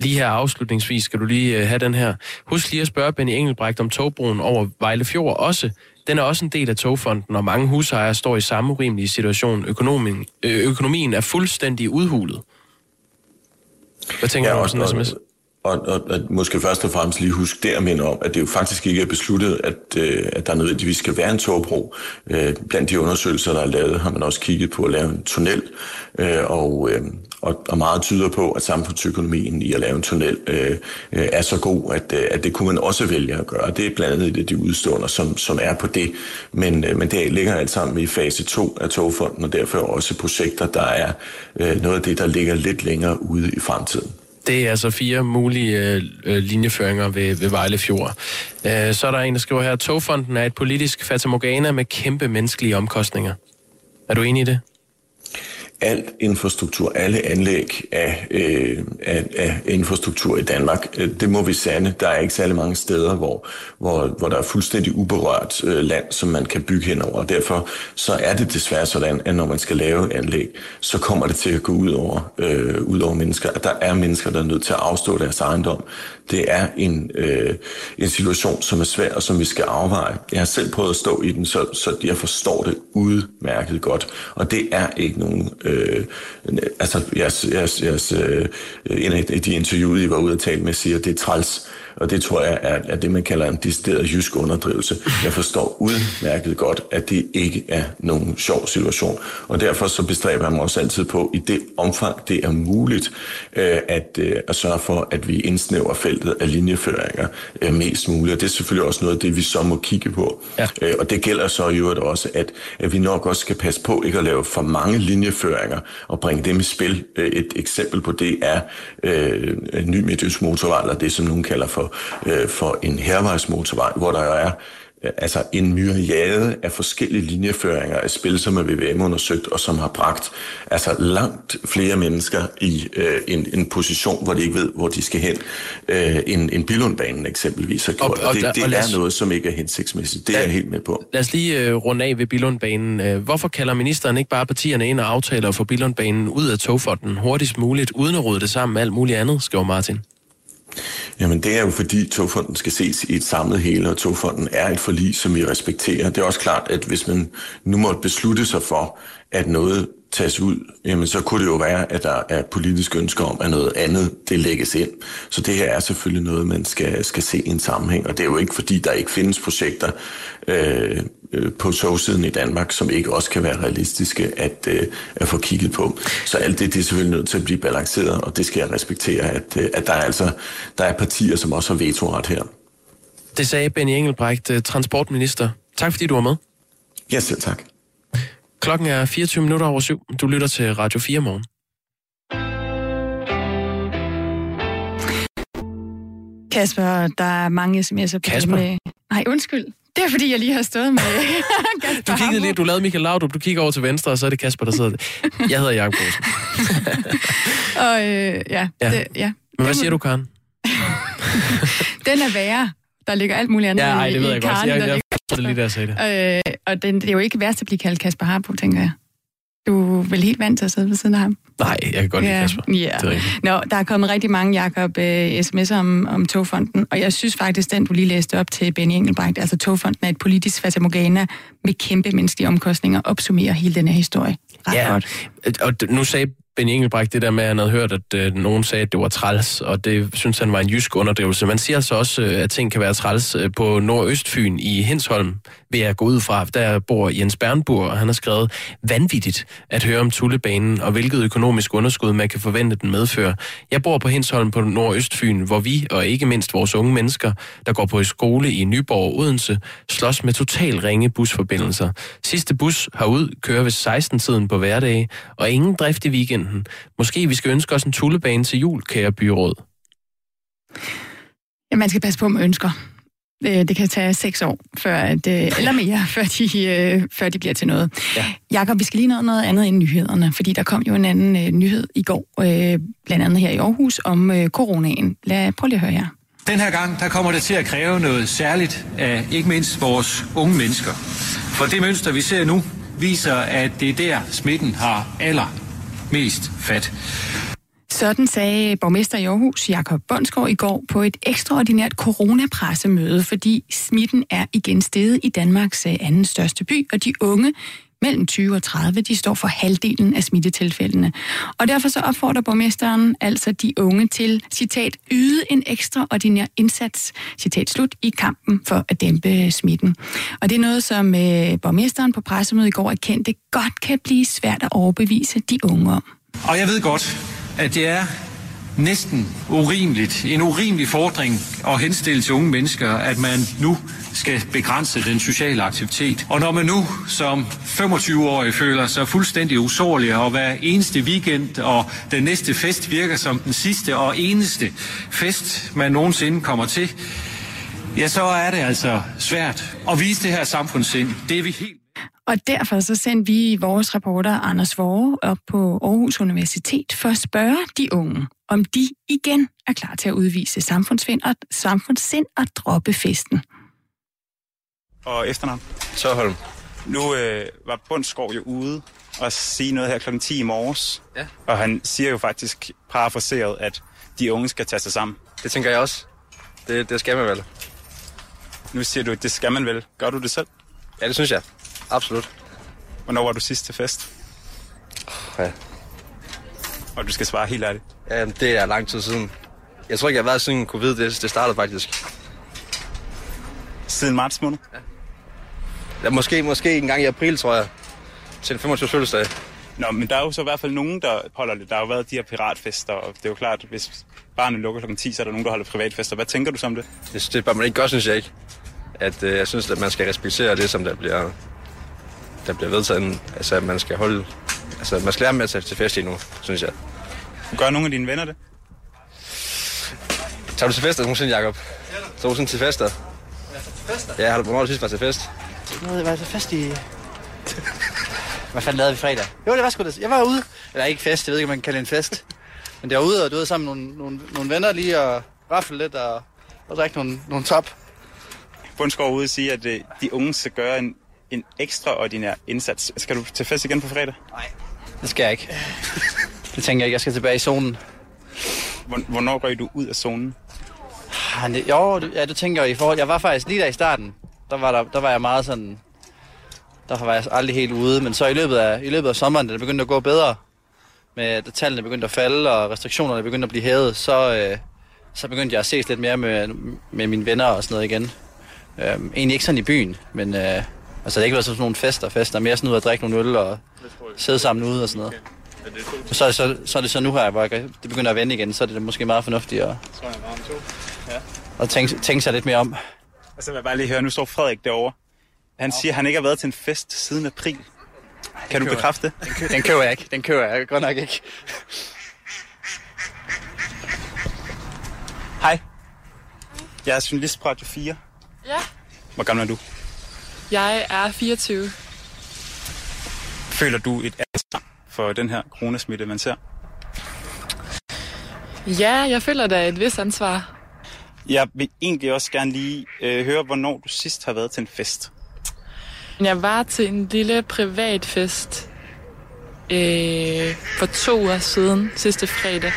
[0.00, 2.14] Lige her afslutningsvis skal du lige øh, have den her.
[2.46, 5.70] Husk lige at spørge Benny Engelbrecht om togbroen over Vejle Fjord også.
[6.06, 9.64] Den er også en del af togfonden, og mange husejere står i samme urimelige situation.
[9.64, 12.40] Økonomien, øh, økonomien er fuldstændig udhulet.
[14.18, 15.14] Hvad tænker ja, du om sådan en sms?
[15.64, 18.46] Og, og, og måske først og fremmest lige huske der minde om, at det jo
[18.46, 21.94] faktisk ikke er besluttet, at, øh, at der nødvendigvis skal være en togbro.
[22.30, 25.22] Øh, blandt de undersøgelser, der er lavet, har man også kigget på at lave en
[25.22, 25.62] tunnel,
[26.18, 27.00] øh, og, øh,
[27.40, 30.70] og, og meget tyder på, at samfundsøkonomien i at lave en tunnel øh,
[31.12, 33.70] øh, er så god, at, øh, at det kunne man også vælge at gøre.
[33.70, 36.12] Det er blandt andet af de udstående, som, som er på det.
[36.52, 40.18] Men, øh, men det ligger alt sammen i fase 2 af togfonden, og derfor også
[40.18, 41.12] projekter, der er
[41.60, 44.12] øh, noget af det, der ligger lidt længere ude i fremtiden.
[44.46, 48.14] Det er altså fire mulige øh, øh linjeføringer ved, ved Vejle Fjord.
[48.66, 51.84] Øh, så er der en, der skriver her, at togfonden er et politisk fatamorgana med
[51.84, 53.34] kæmpe menneskelige omkostninger.
[54.08, 54.60] Er du enig i det?
[55.80, 61.52] Alt infrastruktur, alle anlæg af, øh, af, af infrastruktur i Danmark, øh, det må vi
[61.52, 61.94] sande.
[62.00, 63.46] Der er ikke særlig mange steder, hvor,
[63.78, 67.12] hvor, hvor der er fuldstændig uberørt øh, land, som man kan bygge henover.
[67.12, 70.48] Og derfor så er det desværre sådan, at når man skal lave anlæg,
[70.80, 73.50] så kommer det til at gå ud over, øh, ud over mennesker.
[73.50, 75.84] At der er mennesker, der er nødt til at afstå deres ejendom.
[76.30, 77.54] Det er en, øh,
[77.98, 80.16] en situation, som er svær, og som vi skal afveje.
[80.32, 84.06] Jeg har selv prøvet at stå i den, så, så jeg forstår det udmærket godt.
[84.34, 86.04] Og det er ikke nogen øh,
[86.80, 88.48] altså jeres, jeres, jeres, øh,
[88.90, 91.68] en af de interviewer, I var ude at tale med, siger, at det er træls
[91.96, 94.96] og det tror jeg er, er det, man kalder en decideret jysk underdrivelse.
[95.24, 99.18] Jeg forstår udmærket godt, at det ikke er nogen sjov situation.
[99.48, 103.12] Og derfor så bestræber jeg mig også altid på, i det omfang det er muligt,
[103.56, 107.28] øh, at, øh, at sørge for, at vi indsnæver feltet af linjeføringer
[107.62, 108.34] øh, mest muligt.
[108.34, 110.42] Og det er selvfølgelig også noget af det, vi så må kigge på.
[110.58, 110.68] Ja.
[110.82, 113.80] Øh, og det gælder så i øvrigt også, at, at vi nok også skal passe
[113.80, 117.04] på ikke at lave for mange linjeføringer og bringe dem i spil.
[117.16, 118.60] Øh, et eksempel på det er
[119.02, 121.85] øh, en ny motorvej, eller det som nogen kalder for
[122.26, 124.50] øh, for en hervejsmotorvej, hvor der er
[125.04, 129.78] øh, altså en myriade af forskellige linjeføringer af spil, som er VVM undersøgt, og som
[129.78, 130.30] har bragt
[130.70, 135.02] altså langt flere mennesker i øh, en, en position, hvor de ikke ved, hvor de
[135.02, 135.36] skal hen,
[135.88, 138.10] øh, end, end Bilundbanen eksempelvis har gjort.
[138.10, 140.26] Og, og, og det, det og er os, noget, som ikke er hensigtsmæssigt.
[140.26, 141.04] Det lad, er jeg helt med på.
[141.12, 143.00] Lad os lige øh, runde af ved Bilundbanen.
[143.00, 147.16] Øh, hvorfor kalder ministeren ikke bare partierne ind og aftaler for Bilundbanen ud af togfonden
[147.16, 150.00] hurtigst muligt, uden at rode det sammen med alt muligt andet, skriver Martin?
[151.20, 154.70] Jamen det er jo fordi togfonden skal ses i et samlet hele, og togfonden er
[154.70, 156.10] et forlig, som vi respekterer.
[156.10, 157.30] Det er også klart, at hvis man
[157.64, 158.98] nu måtte beslutte sig for,
[159.32, 163.24] at noget tages ud, jamen så kunne det jo være, at der er politisk ønsker
[163.24, 164.90] om, at noget andet det lægges ind.
[165.30, 168.20] Så det her er selvfølgelig noget, man skal, skal se i en sammenhæng, og det
[168.20, 169.90] er jo ikke fordi, der ikke findes projekter
[170.48, 171.02] øh,
[171.32, 175.38] øh, på togsiden i Danmark, som ikke også kan være realistiske at, øh, at få
[175.38, 175.98] kigget på.
[176.24, 178.72] Så alt det, det er selvfølgelig nødt til at blive balanceret, og det skal jeg
[178.72, 180.30] respektere, at, øh, at der, er altså,
[180.78, 182.42] der er partier, som også har vetoret her.
[183.36, 185.48] Det sagde Benny Engelbrecht, øh, transportminister.
[185.76, 186.36] Tak fordi du var med.
[187.12, 187.62] Ja, selv tak.
[188.60, 190.00] Klokken er 24 minutter over syv.
[190.20, 191.44] Du lytter til Radio 4 morgen.
[196.52, 198.56] Kasper, der er mange sms'er på Kasper?
[198.56, 198.78] med...
[199.10, 199.64] Nej, undskyld.
[199.96, 201.02] Det er fordi, jeg lige har stået med
[201.82, 204.26] Kasper Du kiggede lige, du lavede Michael Laudrup, du kigger over til venstre, og så
[204.26, 204.96] er det Kasper, der sidder der.
[205.50, 205.94] Jeg hedder Jacob
[207.86, 208.90] og øh, ja, ja.
[208.90, 209.32] Det, ja.
[209.58, 210.20] Men hvad siger du, Karen?
[212.06, 212.70] Den er værre.
[213.06, 214.80] Der ligger alt muligt andet ja, ej, det ved i jeg Karen, godt.
[214.80, 216.42] Jeg, jeg, det lige, der jeg sagde det.
[216.46, 218.90] Øh, og den, det er jo ikke værst at blive kaldt Kasper Harbo, tænker jeg.
[219.66, 221.36] Du er vel helt vant til at sidde ved siden af ham?
[221.58, 222.62] Nej, jeg kan godt lide ja, Kasper.
[222.68, 222.72] Ja.
[223.00, 227.00] Det er Nå, der er kommet rigtig mange, Jacob, øh, sms'er om, om togfonden, og
[227.00, 230.18] jeg synes faktisk, den du lige læste op til Benny Engelbrecht, altså togfonden er et
[230.18, 231.26] politisk fatamorgana
[231.64, 234.36] med kæmpe menneskelige omkostninger, opsummerer hele den her historie
[234.68, 235.06] ret ja, godt.
[235.62, 236.26] og nu sagde
[236.56, 239.00] Benny Engelbrecht, det der med, at han havde hørt, at øh, nogen sagde, at det
[239.00, 241.46] var træls, og det synes han var en jysk underdrivelse.
[241.46, 245.34] Man siger så også, øh, at ting kan være træls øh, på Nordøstfyn i Hensholm,
[245.70, 246.44] ved at gå ud fra.
[246.44, 248.52] Der bor Jens Bernburg, og han har skrevet
[248.88, 253.34] vanvittigt at høre om Tullebanen, og hvilket økonomisk underskud man kan forvente, den medfører.
[253.70, 257.32] Jeg bor på Hensholm på Nordøstfyn, hvor vi, og ikke mindst vores unge mennesker,
[257.66, 259.58] der går på skole i Nyborg og Odense,
[259.90, 261.92] slås med total ringe busforbindelser.
[262.24, 266.45] Sidste bus herud kører ved 16-tiden på hverdage, og ingen drift i weekenden.
[266.98, 269.54] Måske vi skal ønske os en tullebane til jul, kære byråd.
[271.70, 272.70] Ja, man skal passe på med ønsker.
[273.46, 277.28] Øh, det kan tage seks år, før at, øh, eller mere, før de, øh, før
[277.28, 277.90] de bliver til noget.
[278.16, 278.24] Ja.
[278.52, 281.36] Jakob, vi skal lige nå noget andet end nyhederne, fordi der kom jo en anden
[281.36, 285.16] øh, nyhed i går, øh, blandt andet her i Aarhus, om øh, coronaen.
[285.24, 286.06] Lad, prøv lige at høre her.
[286.46, 290.24] Den her gang, der kommer det til at kræve noget særligt af ikke mindst vores
[290.36, 290.92] unge mennesker.
[291.58, 292.62] For det mønster, vi ser nu,
[292.98, 295.16] viser, at det er der, smitten har
[296.12, 296.92] mest fat.
[297.90, 304.24] Sådan sagde borgmester i Aarhus, Jakob Bondsgaard, i går på et ekstraordinært coronapressemøde, fordi smitten
[304.30, 307.52] er igen steget i Danmarks anden største by, og de unge
[308.06, 311.12] mellem 20 og 30, de står for halvdelen af smittetilfældene.
[311.58, 317.70] Og derfor så opfordrer borgmesteren altså de unge til, citat, yde en ekstraordinær indsats, citat
[317.70, 319.96] slut, i kampen for at dæmpe smitten.
[320.40, 324.24] Og det er noget, som øh, borgmesteren på pressemødet i går erkendte godt kan blive
[324.24, 326.04] svært at overbevise de unge om.
[326.48, 327.16] Og jeg ved godt,
[327.58, 328.25] at det er
[328.78, 333.78] næsten urimeligt, en urimelig fordring at henstille til unge mennesker, at man nu
[334.12, 336.26] skal begrænse den sociale aktivitet.
[336.28, 341.84] Og når man nu som 25-årig føler sig fuldstændig usårlig, og hver eneste weekend og
[342.10, 344.72] den næste fest virker som den sidste og eneste
[345.10, 346.92] fest, man nogensinde kommer til,
[347.96, 351.10] ja, så er det altså svært at vise det her samfundssind.
[351.28, 351.85] Det er vi helt
[352.26, 357.18] og derfor så sendte vi vores reporter Anders Vore op på Aarhus Universitet for at
[357.18, 362.46] spørge de unge, om de igen er klar til at udvise samfundssind og, samfundssind og
[362.56, 363.42] droppe festen.
[365.04, 365.62] Og efternavn?
[365.96, 366.34] Tørholm.
[366.86, 368.82] Nu øh, var Bundsgaard jo ude
[369.20, 370.18] og sige noget her kl.
[370.18, 371.02] 10 i morges.
[371.16, 371.26] Ja.
[371.46, 373.82] Og han siger jo faktisk parafraseret, at
[374.18, 375.16] de unge skal tage sig sammen.
[375.42, 376.06] Det tænker jeg også.
[376.68, 377.44] Det, det skal man vel.
[378.72, 379.84] Nu siger du, at det skal man vel.
[379.98, 380.46] Gør du det selv?
[381.00, 381.42] Ja, det synes jeg.
[381.90, 382.30] Absolut.
[383.04, 384.08] Hvornår var du sidst til fest?
[385.38, 385.52] Ja.
[386.96, 387.84] Og du skal svare helt ærligt.
[388.10, 389.30] Ja, det er lang tid siden.
[389.88, 390.96] Jeg tror ikke, jeg har været siden covid.
[390.96, 392.04] Det, det startede faktisk.
[393.86, 394.58] Siden marts måned?
[394.72, 394.78] Ja.
[396.04, 396.10] ja.
[396.10, 397.68] måske, måske en gang i april, tror jeg.
[398.42, 399.26] Til en 25 fødselsdag.
[399.78, 401.68] Nå, men der er jo så i hvert fald nogen, der holder det.
[401.68, 404.80] Der har jo været de her piratfester, og det er jo klart, hvis barnet lukker
[404.80, 404.94] kl.
[404.94, 406.16] 10, så er der nogen, der holder privatfester.
[406.16, 406.84] Hvad tænker du som det?
[407.12, 408.32] Det, det bør man ikke gøre, synes jeg ikke.
[409.00, 411.30] At, øh, jeg synes, at man skal respektere det, som der bliver
[412.46, 414.26] der bliver vedtaget, altså, at man skal holde...
[414.78, 416.70] Altså, man skal lære med at tage til fest nu, synes jeg.
[417.58, 418.36] Gør nogle af dine venner det?
[420.56, 421.56] Tager du til fester nogensinde, Jacob?
[422.18, 422.84] Tager du sådan til fester?
[422.84, 424.14] Ja, til fester?
[424.18, 425.20] Ja, har du, hvornår har du sidst været til fest?
[425.82, 426.64] Jeg var til fest i...
[428.52, 429.24] Hvad fanden lavede vi fredag?
[429.46, 429.98] Jo, det var sgu det.
[429.98, 430.42] Jeg var ude.
[430.74, 432.24] Eller ikke fest, jeg ved ikke, om man kan kalde det en fest.
[432.82, 435.22] Men det var ude, og du ved, sammen med nogle, nogle, nogle venner lige og
[435.50, 436.22] raffle lidt og,
[436.68, 437.74] og drikke nogle, nogle top.
[438.76, 440.94] Bundsgaard ude og sige, at øh, de unge skal gøre en
[441.30, 442.92] en ekstraordinær indsats.
[442.96, 444.14] Skal du til fest igen på fredag?
[444.30, 444.50] Nej,
[445.00, 445.48] det skal jeg ikke.
[446.56, 446.94] Det tænker jeg ikke.
[446.94, 447.76] Jeg skal tilbage i zonen.
[449.08, 450.34] Hvornår røg du ud af zonen?
[451.36, 452.98] Ah, jo, ja, du tænker i forhold...
[452.98, 454.14] Jeg var faktisk lige der i starten.
[454.50, 455.78] Der var, der, der var jeg meget sådan...
[456.88, 458.00] Der var jeg aldrig helt ude.
[458.00, 460.34] Men så i løbet af, i løbet af sommeren, da det begyndte at gå bedre,
[461.14, 464.58] med at tallene begyndte at falde, og restriktionerne begyndte at blive hævet, så, øh,
[465.14, 466.48] så begyndte jeg at ses lidt mere med,
[466.90, 468.10] med mine venner og sådan noget igen.
[468.78, 470.62] Øh, egentlig ikke sådan i byen, men, øh,
[471.06, 473.28] Altså det har ikke været sådan nogle fester, fester, mere sådan ud at drikke nogle
[473.28, 473.58] øl og
[474.16, 475.20] sidde sammen ude og sådan noget.
[475.66, 476.14] Okay.
[476.14, 478.52] Så, så, så er det så nu her, hvor jeg, det begynder at vende igen,
[478.52, 479.74] så er det måske meget fornuftigt at,
[481.60, 482.74] at tænke, tænke sig lidt mere om.
[483.36, 484.92] Og så vil jeg bare lige høre, nu står Frederik derovre.
[485.58, 487.58] Han siger, at han ikke har været til en fest siden april.
[488.50, 489.38] Kan du bekræfte det?
[489.40, 490.06] Den, den køber jeg ikke.
[490.10, 491.20] Den køber jeg godt nok ikke.
[495.40, 495.58] Hej.
[496.86, 497.96] Jeg er journalist på Radio 4.
[498.46, 498.56] Ja.
[499.14, 499.58] Hvor gammel er du?
[500.50, 501.68] Jeg er 24.
[503.50, 506.34] Føler du et ansvar for den her coronasmitte, man ser?
[508.66, 510.56] Ja, jeg føler da et vis ansvar.
[511.28, 514.66] Jeg vil egentlig også gerne lige øh, høre, hvornår du sidst har været til en
[514.66, 515.12] fest.
[516.20, 518.70] Jeg var til en lille privat fest
[519.72, 522.72] øh, for to år siden, sidste fredag.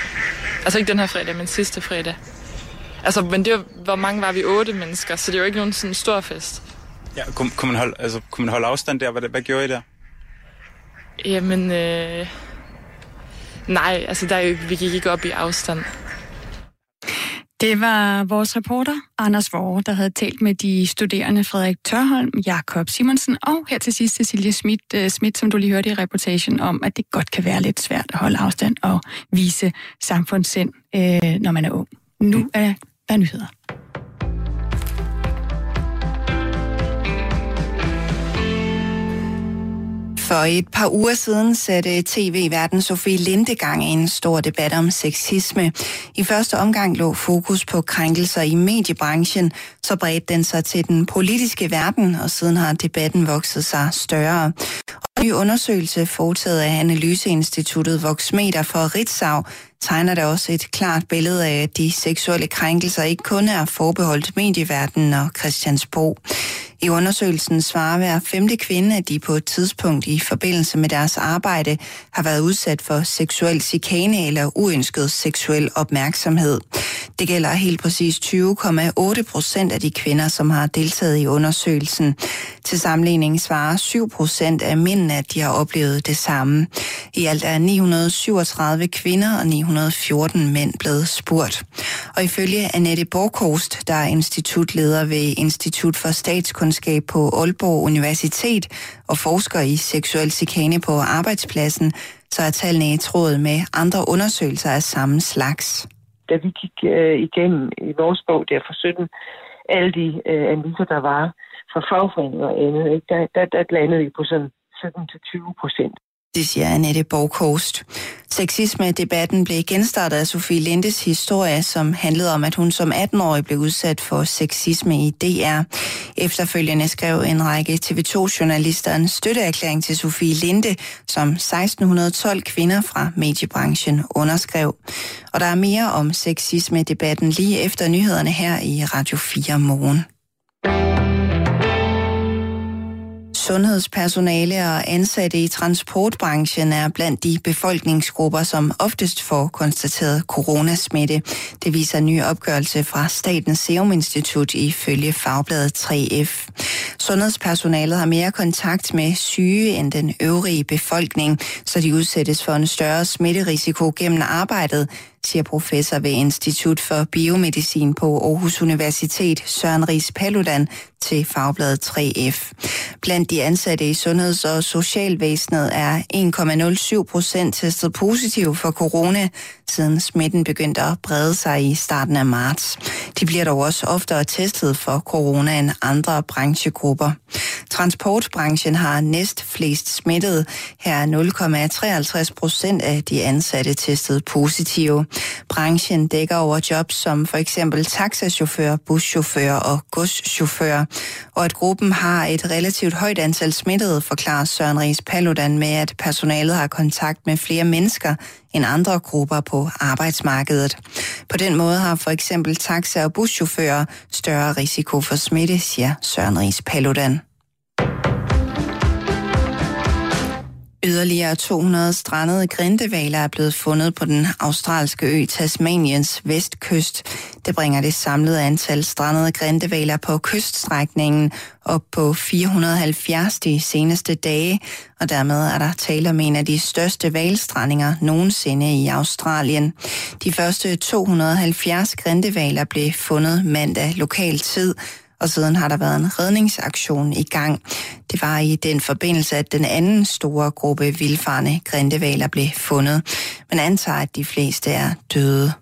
[0.64, 2.16] Altså ikke den her fredag, men sidste fredag.
[3.04, 4.44] Altså, men det var, hvor mange var vi?
[4.44, 6.62] Otte mennesker, så det er jo ikke nogen sådan stor fest.
[7.18, 9.12] Ja, kunne, kunne, man holde, altså, kunne man holde afstand der?
[9.12, 9.82] Hvad, hvad gjorde I der?
[11.26, 12.28] Jamen, øh,
[13.70, 15.80] Nej, altså der, vi gik ikke op i afstand.
[17.62, 22.90] Det var vores reporter, Anders Vore, der havde talt med de studerende Frederik Tørholm, Jakob
[22.90, 26.60] Simonsen og her til sidst Cecilie Schmidt, uh, Schmidt, som du lige hørte i reportagen
[26.60, 29.72] om, at det godt kan være lidt svært at holde afstand og vise
[30.04, 31.88] samfundssind, uh, når man er ung.
[32.22, 32.74] Nu er
[33.10, 33.46] der nyheder.
[40.30, 44.92] For et par uger siden satte tv-verden Sofie Linde gang i en stor debat om
[44.92, 45.72] sexisme.
[46.16, 49.52] I første omgang lå fokus på krænkelser i mediebranchen,
[49.84, 54.52] så bredte den sig til den politiske verden, og siden har debatten vokset sig større.
[54.88, 59.44] Og en ny undersøgelse foretaget af Analyseinstituttet Voxmeter for Ritzau
[59.82, 64.36] tegner der også et klart billede af, at de seksuelle krænkelser ikke kun er forbeholdt
[64.36, 66.18] medieverdenen og Christiansborg.
[66.82, 71.18] I undersøgelsen svarer hver femte kvinde, at de på et tidspunkt i forbindelse med deres
[71.18, 71.78] arbejde
[72.12, 76.60] har været udsat for seksuel chikane eller uønsket seksuel opmærksomhed.
[77.20, 82.16] Det gælder helt præcis 20,8 procent af de kvinder, som har deltaget i undersøgelsen.
[82.64, 86.68] Til sammenligning svarer 7 procent af mændene, at de har oplevet det samme.
[87.14, 91.64] I alt er 937 kvinder og 914 mænd blevet spurgt.
[92.16, 96.12] Og ifølge Annette Borkost, der er institutleder ved Institut for
[96.72, 98.66] Statskundskab på Aalborg Universitet
[99.12, 101.88] og forsker i seksuel chikane på arbejdspladsen,
[102.36, 105.66] så er tallene i tråd med andre undersøgelser af samme slags.
[106.30, 109.08] Da vi gik øh, igennem i vores bog der for 17,
[109.70, 111.24] alle de øh, analyser, der var
[111.72, 114.50] fra fagforeninger og andet, ikke, der, der, der landede vi på sådan
[114.84, 115.96] 17-20 procent.
[116.36, 117.84] Det siger Annette Borghost.
[118.32, 123.60] Sexisme-debatten blev genstartet af Sofie Lindes historie, som handlede om, at hun som 18-årig blev
[123.60, 125.62] udsat for sexisme i DR.
[126.18, 130.76] Efterfølgende skrev en række TV2-journalister en støtteerklæring til Sofie Linde,
[131.08, 134.76] som 1612 kvinder fra mediebranchen underskrev.
[135.34, 140.19] Og der er mere om sexisme-debatten lige efter nyhederne her i Radio 4 morgen.
[143.34, 151.22] Sundhedspersonale og ansatte i transportbranchen er blandt de befolkningsgrupper, som oftest får konstateret coronasmitte.
[151.64, 156.50] Det viser en ny opgørelse fra Statens Serum Institut ifølge fagbladet 3F.
[157.00, 162.68] Sundhedspersonalet har mere kontakt med syge end den øvrige befolkning, så de udsættes for en
[162.68, 164.90] større smitterisiko gennem arbejdet,
[165.26, 170.68] siger professor ved Institut for Biomedicin på Aarhus Universitet, Søren Ries Paludan,
[171.02, 172.52] til Fagbladet 3F.
[173.02, 176.02] Blandt de ansatte i sundheds- og socialvæsenet er
[176.98, 179.30] 1,07 procent testet positiv for corona,
[179.70, 182.78] siden smitten begyndte at brede sig i starten af marts.
[183.20, 187.12] De bliver dog også oftere testet for corona end andre branchegrupper.
[187.70, 190.48] Transportbranchen har næst flest smittet.
[190.80, 191.06] Her er
[192.28, 195.06] 0,53 procent af de ansatte testet positive.
[195.50, 200.86] Branchen dækker over jobs som for eksempel taxachauffør, buschauffør og godschauffør.
[201.36, 205.94] Og at gruppen har et relativt højt antal smittede, forklarer Søren Ries Paludan med, at
[205.98, 208.16] personalet har kontakt med flere mennesker
[208.54, 210.78] end andre grupper på arbejdsmarkedet.
[211.30, 216.40] På den måde har for eksempel taxa- og buschauffører større risiko for smitte, siger Søren
[216.40, 217.29] Ries Paludan.
[220.84, 227.04] Yderligere 200 strandede grindevaler er blevet fundet på den australske ø Tasmaniens vestkyst.
[227.46, 231.32] Det bringer det samlede antal strandede grindevaler på kyststrækningen
[231.66, 234.60] op på 470 de seneste dage,
[235.00, 239.74] og dermed er der tale om en af de største valstrandinger nogensinde i Australien.
[240.24, 244.76] De første 270 grindevaler blev fundet mandag lokal tid,
[245.20, 247.62] og siden har der været en redningsaktion i gang.
[248.12, 253.02] Det var i den forbindelse, at den anden store gruppe vildfarne grindevaler blev fundet.
[253.52, 255.54] Man antager, at de fleste er døde.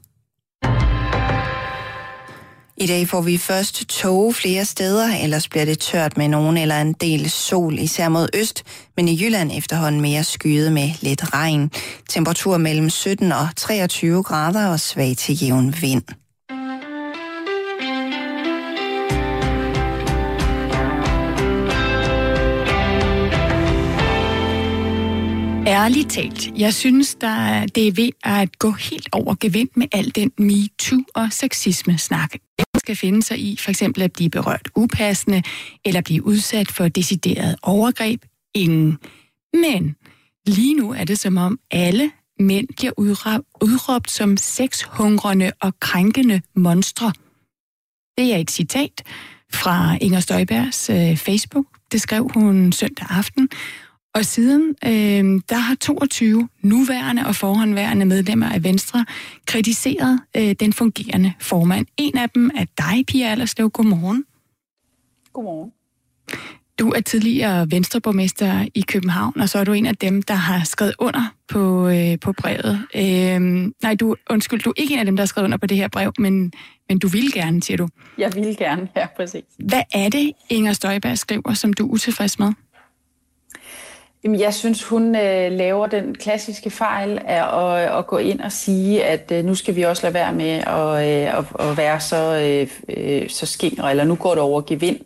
[2.80, 6.82] I dag får vi først tåge flere steder, ellers bliver det tørt med nogen eller
[6.82, 8.64] en del sol, især mod øst,
[8.98, 11.72] men i Jylland efterhånden mere skyet med lidt regn.
[12.10, 16.04] Temperatur mellem 17 og 23 grader og svag til jævn vind.
[25.68, 30.16] Ærligt talt, jeg synes, der det er ved at gå helt over gevind med al
[30.16, 32.34] den MeToo og sexisme-snak.
[32.60, 35.44] Man skal finde sig i for eksempel at blive berørt upassende,
[35.86, 38.22] eller blive udsat for decideret overgreb.
[38.54, 38.98] Ingen.
[39.54, 39.96] Men
[40.46, 42.92] lige nu er det som om alle mænd bliver
[43.62, 47.14] udråbt som sexhungrende og krænkende monstre.
[48.18, 49.04] Det er et citat
[49.54, 51.66] fra Inger Støjbergs øh, Facebook.
[51.92, 53.50] Det skrev hun søndag aften,
[54.18, 59.06] og siden øh, der har 22 nuværende og forhåndværende medlemmer af Venstre
[59.46, 61.86] kritiseret øh, den fungerende formand.
[61.98, 63.70] En af dem er dig, Pia Allerslev.
[63.70, 64.26] Godmorgen.
[65.34, 65.72] Godmorgen.
[66.80, 70.64] Du er tidligere venstreborgmester i København, og så er du en af dem, der har
[70.64, 72.86] skrevet under på, øh, på brevet.
[72.96, 75.68] Øh, nej, du, undskyld, du er ikke en af dem, der har skrevet under på
[75.68, 76.54] det her brev, men,
[76.90, 77.88] men du vil gerne, siger du.
[78.18, 79.44] Jeg vil gerne, ja, præcis.
[79.60, 82.54] Hvad er det, Inger Støjberg skriver, som du er utilfreds med?
[84.24, 88.52] Jamen, jeg synes, hun øh, laver den klassiske fejl af at, at gå ind og
[88.52, 92.00] sige, at øh, nu skal vi også lade være med at, øh, at, at være
[92.00, 95.00] så, øh, øh så skingre, eller nu går det over gevind.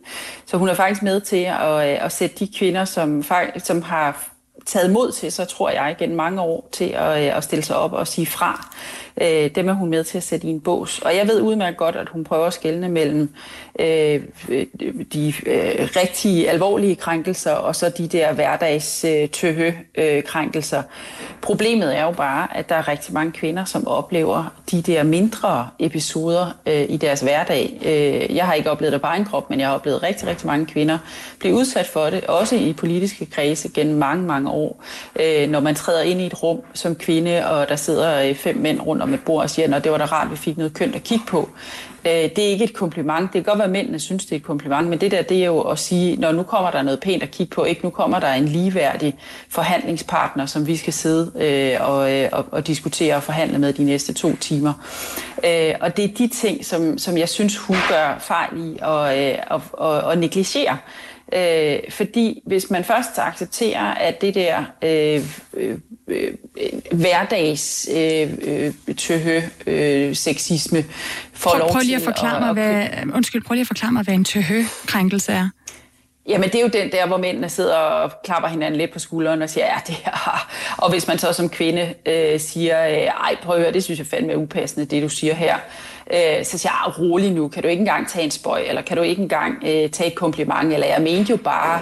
[0.46, 3.24] Så hun er faktisk med til at, øh, at sætte de kvinder, som,
[3.58, 4.32] som har
[4.66, 7.76] taget mod til sig, tror jeg, gennem mange år til at, øh, at stille sig
[7.76, 8.76] op og sige fra.
[9.22, 11.00] Øh, dem er hun med til at sætte i en bås.
[11.00, 13.30] Og jeg ved udmærket godt, at hun prøver at skelne mellem
[13.80, 14.22] øh,
[15.14, 20.84] de øh, rigtige alvorlige krænkelser og så de der hverdags øh, tøhø øh, krænkelser.
[21.42, 25.70] Problemet er jo bare, at der er rigtig mange kvinder, som oplever de der mindre
[25.80, 27.80] episoder øh, i deres hverdag.
[27.86, 30.48] Øh, jeg har ikke oplevet det på egen krop, men jeg har oplevet rigtig, rigtig
[30.48, 30.98] mange kvinder
[31.40, 34.84] blive udsat for det, også i politiske kredse gennem mange, mange år.
[35.20, 38.58] Øh, når man træder ind i et rum som kvinde, og der sidder øh, fem
[38.58, 40.74] mænd rundt om et bord og siger, at det var da rart, vi fik noget
[40.74, 41.50] kønt at kigge på.
[42.06, 43.34] Øh, det er ikke et kompliment.
[43.34, 45.42] Det kan godt være, at mændene synes, det er et kompliment, men det der, det
[45.42, 47.90] er jo at sige, når nu kommer der noget pænt at kigge på, ikke nu
[47.90, 49.16] kommer der en ligeværdig
[49.50, 53.84] forhandlingspartner, som vi skal sidde øh, og, øh, og, og diskutere og forhandle med de
[53.84, 54.74] næste to timer.
[55.46, 59.20] Øh, og det er de ting, som, som jeg synes, hun gør fejl i og,
[59.20, 60.78] øh, og, og, og negligere.
[61.34, 65.22] Øh, fordi hvis man først accepterer, at det der øh,
[65.54, 66.34] øh, øh,
[66.92, 70.86] hverdags øh, øh, tøhø, øh, sexisme
[71.34, 74.04] får prøv, lov prøv lige at forklare mig, hvad, undskyld, prøv lige at forklare mig,
[74.04, 75.50] hvad en tøhø-krænkelse er.
[76.28, 79.42] Jamen, det er jo den der, hvor mændene sidder og klapper hinanden lidt på skulderen
[79.42, 80.48] og siger, ja, det her.
[80.78, 84.08] Og hvis man så som kvinde øh, siger, ej, prøv at høre, det synes jeg
[84.08, 85.56] fandme er upassende, det du siger her.
[85.56, 88.64] Øh, Øh, så siger jeg, ah, rolig nu, kan du ikke engang tage en spøj,
[88.68, 91.80] eller kan du ikke engang øh, tage et kompliment, eller jeg mente jo bare,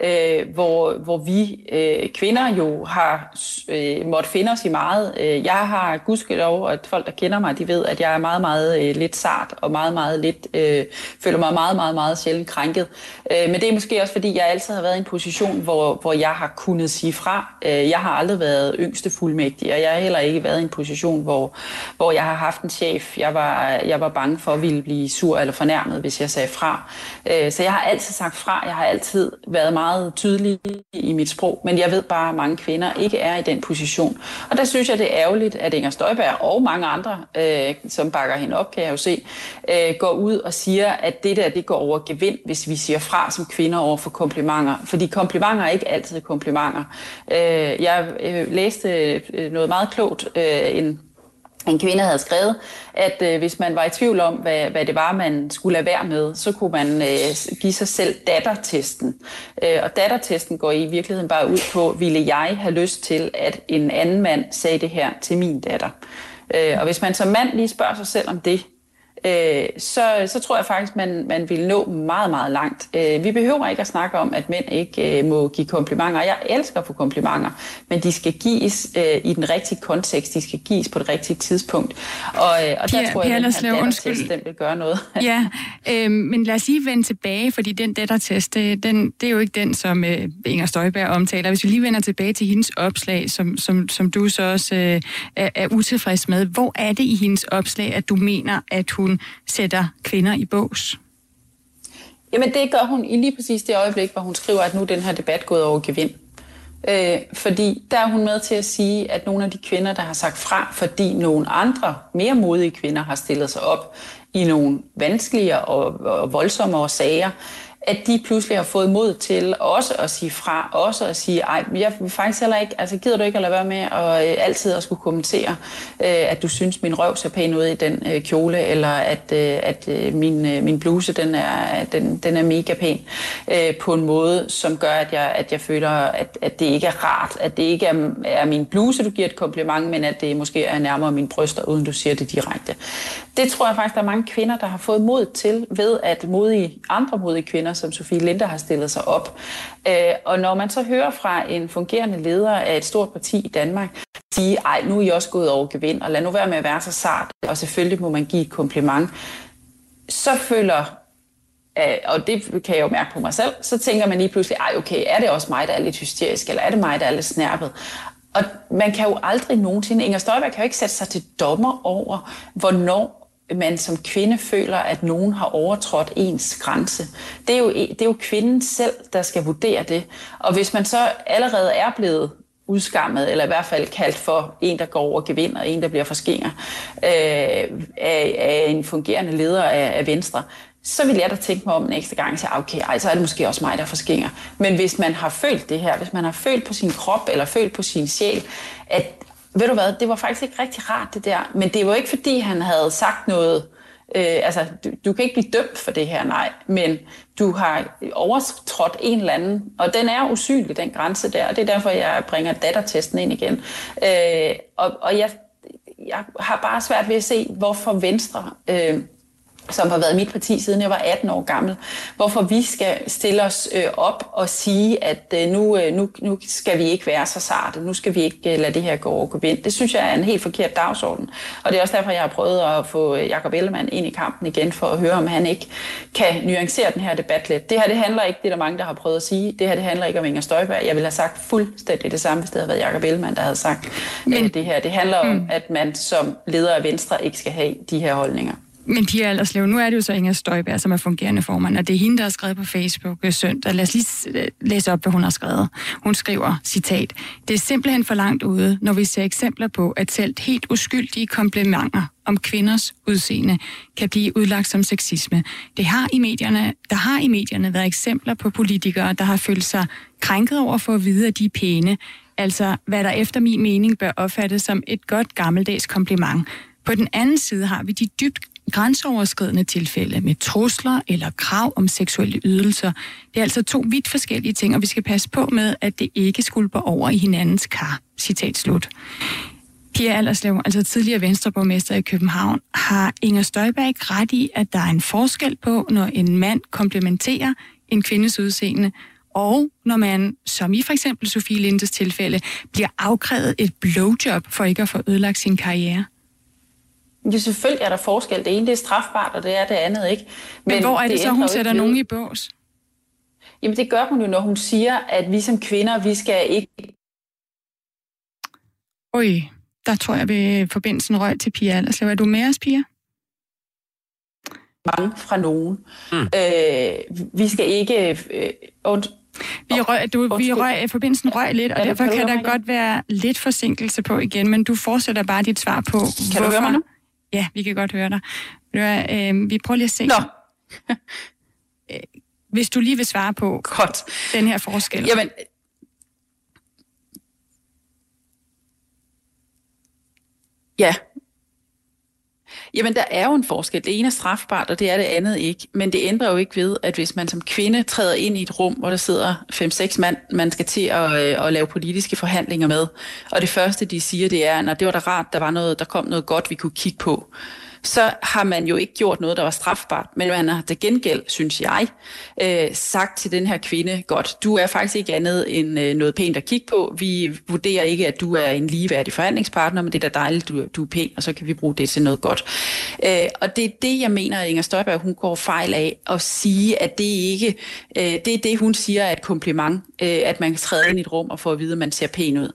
[0.00, 3.34] øh, hvor, hvor vi øh, kvinder jo har
[3.68, 5.14] øh, måttet finde os i meget.
[5.20, 8.40] Øh, jeg har gudskelov, at folk, der kender mig, de ved, at jeg er meget,
[8.40, 10.84] meget øh, lidt sart, og meget, meget lidt, øh,
[11.20, 12.88] føler mig meget, meget, meget sjældent krænket.
[13.30, 15.94] Øh, men det er måske også, fordi jeg altid har været i en position, hvor,
[15.94, 17.54] hvor jeg har kunnet sige fra.
[17.64, 20.68] Øh, jeg har aldrig været yngste fuldmægtig, og jeg har heller ikke været i en
[20.68, 21.52] position, hvor,
[21.96, 23.18] hvor jeg har haft en chef.
[23.18, 26.48] Jeg var, jeg var bange for at ville blive sur eller fornærmet, hvis jeg sagde
[26.48, 26.82] fra.
[27.30, 28.62] Øh, så jeg har altid sagt fra.
[28.66, 30.58] Jeg har altid været meget meget tydelig
[30.92, 34.18] i mit sprog, men jeg ved bare, at mange kvinder ikke er i den position.
[34.50, 38.10] Og der synes jeg, det er ærgerligt, at Inger Støjberg og mange andre, øh, som
[38.10, 39.24] bakker hende op, kan jeg jo se,
[39.70, 42.98] øh, går ud og siger, at det der, det går over gevind, hvis vi siger
[42.98, 44.74] fra som kvinder over for komplimenter.
[44.84, 46.84] Fordi komplimenter er ikke altid komplimenter.
[47.32, 48.88] Øh, jeg øh, læste
[49.32, 51.00] øh, noget meget klogt, øh, en
[51.66, 52.56] en kvinde havde skrevet,
[52.94, 55.86] at øh, hvis man var i tvivl om, hvad, hvad det var, man skulle lade
[55.86, 59.14] være med, så kunne man øh, give sig selv dattertesten.
[59.64, 63.60] Øh, og dattertesten går i virkeligheden bare ud på, ville jeg have lyst til, at
[63.68, 65.90] en anden mand sagde det her til min datter?
[66.54, 68.66] Øh, og hvis man som mand lige spørger sig selv om det,
[69.24, 72.88] øh, så, så tror jeg faktisk, man, man vil nå meget, meget langt.
[72.96, 76.22] Øh, vi behøver ikke at snakke om, at mænd ikke øh, må give komplimenter.
[76.22, 77.50] Jeg elsker at få komplimenter,
[77.88, 80.34] men de skal gives øh, i den rigtige kontekst.
[80.34, 81.94] De skal gives på det rigtige tidspunkt.
[82.34, 84.28] Og, øh, og Pia, der tror jeg, at den her undskyld.
[84.28, 84.98] den vil gøre noget.
[85.22, 85.46] ja,
[85.90, 89.60] øh, men lad os lige vende tilbage, fordi den dattertest, den, det er jo ikke
[89.60, 91.50] den, som øh, Inger Støjberg omtaler.
[91.50, 95.00] Hvis vi lige vender tilbage til hendes opslag, som, som, som du så også øh,
[95.36, 96.46] er, er utilfreds med.
[96.46, 100.44] Hvor er det i hendes opslag, at du mener, at hun hun sætter kvinder i
[100.44, 100.98] bås?
[102.32, 104.84] Jamen det gør hun i lige præcis det øjeblik, hvor hun skriver, at nu er
[104.84, 106.10] den her debat gået over gevind.
[106.88, 110.02] Øh, fordi der er hun med til at sige, at nogle af de kvinder, der
[110.02, 113.96] har sagt fra, fordi nogle andre, mere modige kvinder har stillet sig op
[114.34, 117.30] i nogle vanskeligere og, og voldsommere sager,
[117.82, 121.64] at de pludselig har fået mod til også at sige fra, også at sige, ej,
[121.74, 124.46] jeg vil faktisk heller ikke, altså gider du ikke at lade være med at øh,
[124.46, 125.50] altid at skulle kommentere,
[126.00, 129.32] øh, at du synes, min røv ser pæn ud i den øh, kjole, eller at,
[129.32, 133.00] øh, at øh, min, øh, min bluse, den er, den, den er mega pæn,
[133.50, 136.86] øh, på en måde, som gør, at jeg, at jeg føler, at, at det ikke
[136.86, 140.20] er rart, at det ikke er, er min bluse, du giver et kompliment, men at
[140.20, 142.74] det måske er nærmere mine bryster, uden du siger det direkte.
[143.36, 146.28] Det tror jeg faktisk, der er mange kvinder, der har fået mod til, ved at
[146.28, 149.38] modige, andre modige kvinder, som Sofie Linde har stillet sig op.
[149.88, 153.48] Øh, og når man så hører fra en fungerende leder af et stort parti i
[153.48, 154.02] Danmark,
[154.34, 156.64] sige, ej, nu er I også gået over gevind, og lad nu være med at
[156.64, 159.10] være så sart, og selvfølgelig må man give et kompliment,
[160.08, 160.96] så føler
[161.78, 164.56] øh, og det kan jeg jo mærke på mig selv, så tænker man lige pludselig,
[164.56, 167.06] ej okay, er det også mig, der er lidt hysterisk, eller er det mig, der
[167.06, 167.72] er lidt snærpet?
[168.34, 171.80] Og man kan jo aldrig nogensinde, Inger Støjberg kan jo ikke sætte sig til dommer
[171.84, 173.19] over, hvornår
[173.54, 177.06] man som kvinde føler, at nogen har overtrådt ens grænse.
[177.46, 180.04] Det er, jo, e- det er jo kvinden selv, der skal vurdere det.
[180.38, 182.30] Og hvis man så allerede er blevet
[182.66, 185.88] udskammet, eller i hvert fald kaldt for en, der går over gevind, og en, der
[185.88, 186.50] bliver forskinger
[187.04, 187.10] øh,
[187.96, 190.42] af, af en fungerende leder af, af Venstre,
[190.82, 192.98] så vil jeg da tænke mig om en ekstra gang og sige, ah, okay, ej,
[192.98, 194.28] så er det måske også mig, der forskinger.
[194.58, 197.44] Men hvis man har følt det her, hvis man har følt på sin krop, eller
[197.44, 198.42] følt på sin sjæl,
[198.86, 199.19] at
[199.54, 202.08] ved du hvad, det var faktisk ikke rigtig rart det der, men det var ikke
[202.08, 203.68] fordi, han havde sagt noget,
[204.14, 206.98] øh, altså du, du kan ikke blive dømt for det her, nej, men
[207.38, 211.62] du har overtrådt en eller anden, og den er usynlig, den grænse der, og det
[211.62, 213.62] er derfor, jeg bringer dattertesten ind igen.
[214.04, 215.30] Øh, og og jeg,
[216.06, 218.50] jeg har bare svært ved at se, hvorfor Venstre...
[218.68, 219.02] Øh,
[219.74, 221.76] som har været mit parti siden jeg var 18 år gammel,
[222.16, 226.38] hvorfor vi skal stille os øh, op og sige, at øh, nu, øh, nu, nu
[226.48, 229.38] skal vi ikke være så sarte, nu skal vi ikke lade det her gå over
[229.38, 229.62] vind.
[229.62, 231.30] Det synes jeg er en helt forkert dagsorden.
[231.64, 234.46] Og det er også derfor, jeg har prøvet at få Jacob Ellemann ind i kampen
[234.46, 235.66] igen, for at høre, om han ikke
[236.14, 237.70] kan nuancere den her debat lidt.
[237.70, 239.68] Det her, det handler ikke, det er der mange, der har prøvet at sige, det
[239.68, 240.80] her, det handler ikke om Inger Støjberg.
[240.86, 243.56] Jeg ville have sagt fuldstændig det samme, hvis det havde været Jacob Ellemann, der havde
[243.56, 243.88] sagt
[244.26, 244.80] Men, det her.
[244.80, 245.48] Det handler om, mm.
[245.50, 248.54] at man som leder af Venstre ikke skal have de her holdninger.
[248.86, 251.88] Men Pia Alderslev, nu er det jo så Inger Støjberg, som er fungerende formand, og
[251.88, 253.74] det er hende, der har skrevet på Facebook øh, søndag.
[253.74, 255.68] Lad os lige øh, læse op, hvad hun har skrevet.
[256.02, 257.14] Hun skriver, citat,
[257.48, 261.26] Det er simpelthen for langt ude, når vi ser eksempler på, at selv helt uskyldige
[261.26, 263.58] komplimenter om kvinders udseende
[263.96, 265.44] kan blive udlagt som sexisme.
[265.76, 269.64] Det har i medierne, der har i medierne været eksempler på politikere, der har følt
[269.64, 269.86] sig
[270.20, 271.98] krænket over for at vide, at de er pæne,
[272.38, 276.48] altså hvad der efter min mening bør opfattes som et godt gammeldags kompliment.
[276.84, 281.88] På den anden side har vi de dybt grænseoverskridende tilfælde med trusler eller krav om
[281.88, 282.92] seksuelle ydelser.
[283.34, 286.08] Det er altså to vidt forskellige ting, og vi skal passe på med, at det
[286.14, 288.00] ikke skulper over i hinandens kar.
[288.18, 288.88] Citat slut.
[289.94, 294.78] Pia Allerslev, altså tidligere venstreborgmester i København, har Inger Støjberg ikke ret i, at der
[294.78, 297.54] er en forskel på, når en mand komplementerer
[297.88, 298.92] en kvindes udseende,
[299.34, 302.40] og når man, som i for eksempel Sofie Lindes tilfælde,
[302.72, 306.04] bliver afkrævet et blowjob for ikke at få ødelagt sin karriere?
[307.24, 308.44] Jo, selvfølgelig er der forskel.
[308.44, 310.26] Det ene det er strafbart, og det er det andet ikke.
[310.64, 312.48] Men, Men hvor er det, det så, hun sætter nogen i bås?
[313.62, 316.94] Jamen det gør hun jo, når hun siger, at vi som kvinder, vi skal ikke...
[319.12, 319.26] Oj,
[319.86, 322.08] der tror jeg, vi forbindelsen røg til Pia Allerslev.
[322.08, 322.82] Er du med os, Pia?
[324.96, 325.78] Mange fra nogen.
[326.12, 326.18] Mm.
[326.18, 328.18] Øh, vi skal ikke...
[328.30, 328.50] Øh,
[328.84, 329.04] und,
[329.68, 333.38] vi røg, du, vi røg, forbindelsen røg lidt, og derfor kan der godt være lidt
[333.38, 335.98] forsinkelse på igen, men du fortsætter bare dit svar på,
[336.32, 336.44] Kan hvorfor...
[336.44, 336.82] du høre mig nu?
[337.32, 338.20] Ja, vi kan godt høre dig.
[339.10, 340.06] Øh, vi prøver lige at se.
[340.06, 340.14] Nå.
[341.92, 342.00] Øh,
[342.48, 344.04] hvis du lige vil svare på godt.
[344.32, 345.04] den her forskel.
[345.04, 345.30] Jamen,
[350.78, 350.94] ja.
[352.74, 353.84] Jamen, der er jo en forskel.
[353.84, 355.68] Det ene er strafbart, og det er det andet ikke.
[355.72, 358.60] Men det ændrer jo ikke ved, at hvis man som kvinde træder ind i et
[358.60, 362.68] rum, hvor der sidder 5-6 mand, man skal til at, øh, at lave politiske forhandlinger
[362.68, 362.86] med,
[363.30, 365.78] og det første, de siger, det er, at det var da rart, der, var noget,
[365.78, 367.26] der kom noget godt, vi kunne kigge på
[367.82, 370.06] så har man jo ikke gjort noget, der var strafbart.
[370.16, 371.86] Men man har til gengæld, synes jeg,
[372.42, 376.14] øh, sagt til den her kvinde, godt, du er faktisk ikke andet end øh, noget
[376.14, 376.94] pænt at kigge på.
[376.98, 380.64] Vi vurderer ikke, at du er en ligeværdig forhandlingspartner, men det er da dejligt, du,
[380.76, 382.44] du er pæn, og så kan vi bruge det til noget godt.
[383.04, 386.20] Øh, og det er det, jeg mener, at Inger Støjberg, hun går fejl af at
[386.20, 387.54] sige, at det ikke,
[387.96, 390.98] øh, det er det, hun siger er et kompliment, øh, at man kan træde ind
[390.98, 392.52] i et rum og få at vide, at man ser pæn ud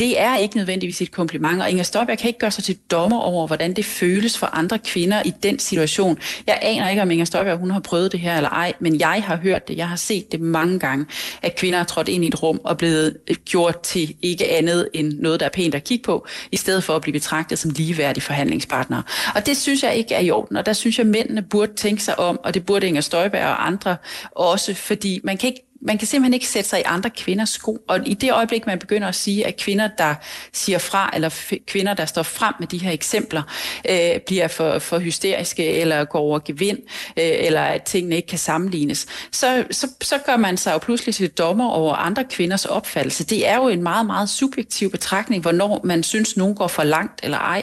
[0.00, 3.20] det er ikke nødvendigvis et kompliment, og Inger Støjberg kan ikke gøre sig til dommer
[3.20, 6.18] over, hvordan det føles for andre kvinder i den situation.
[6.46, 9.22] Jeg aner ikke, om Inger Støjberg hun har prøvet det her eller ej, men jeg
[9.26, 11.06] har hørt det, jeg har set det mange gange,
[11.42, 14.88] at kvinder er trådt ind i et rum og blevet øh, gjort til ikke andet
[14.94, 17.70] end noget, der er pænt at kigge på, i stedet for at blive betragtet som
[17.70, 19.02] ligeværdige forhandlingspartnere.
[19.34, 21.74] Og det synes jeg ikke er i orden, og der synes jeg, at mændene burde
[21.74, 23.96] tænke sig om, og det burde Inger Støjberg og andre
[24.30, 27.78] også, fordi man kan ikke man kan simpelthen ikke sætte sig i andre kvinders sko.
[27.88, 30.14] Og i det øjeblik, man begynder at sige, at kvinder, der
[30.52, 33.42] siger fra, eller kvinder, der står frem med de her eksempler,
[33.90, 36.78] øh, bliver for, for hysteriske, eller går over gevind,
[37.16, 41.14] øh, eller at tingene ikke kan sammenlignes, så, så, så gør man sig jo pludselig
[41.14, 43.24] til dommer over andre kvinders opfattelse.
[43.24, 47.20] Det er jo en meget, meget subjektiv betragtning, hvornår man synes, nogen går for langt
[47.22, 47.62] eller ej.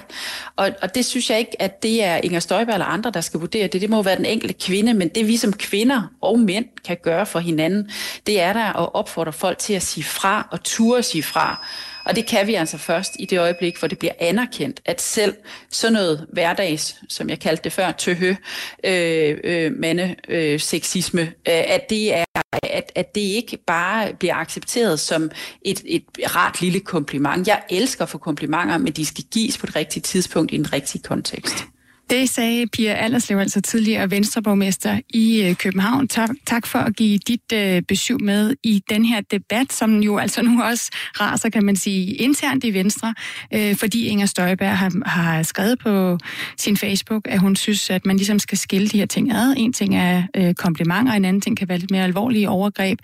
[0.56, 3.40] Og, og det synes jeg ikke, at det er Inger Støjberg eller andre, der skal
[3.40, 3.82] vurdere det.
[3.82, 7.26] Det må være den enkelte kvinde, men det vi som kvinder og mænd kan gøre
[7.26, 7.90] for hinanden,
[8.28, 11.66] det er der at opfordre folk til at sige fra og ture sige fra.
[12.06, 15.36] Og det kan vi altså først i det øjeblik, hvor det bliver anerkendt, at selv
[15.72, 18.36] sådan noget hverdags, som jeg kaldte det før, tøhø,
[18.84, 22.26] øh, øh, mande, øh, sexisme, øh, at det er
[22.64, 25.32] at, at det ikke bare bliver accepteret som
[25.62, 26.04] et, et
[26.36, 27.48] rart lille kompliment.
[27.48, 31.04] Jeg elsker for komplimenter, men de skal gives på det rigtige tidspunkt i en rigtig
[31.04, 31.66] kontekst.
[32.10, 36.08] Det sagde Pia Allerslev, altså tidligere venstreborgmester i øh, København.
[36.08, 40.18] Tak, tak for at give dit øh, besøg med i den her debat, som jo
[40.18, 43.14] altså nu også raser, kan man sige, internt i Venstre,
[43.54, 46.18] øh, fordi Inger Støjberg har, har skrevet på
[46.58, 49.54] sin Facebook, at hun synes, at man ligesom skal skille de her ting ad.
[49.58, 53.00] En ting er øh, komplimenter, en anden ting kan være lidt mere alvorlige overgreb.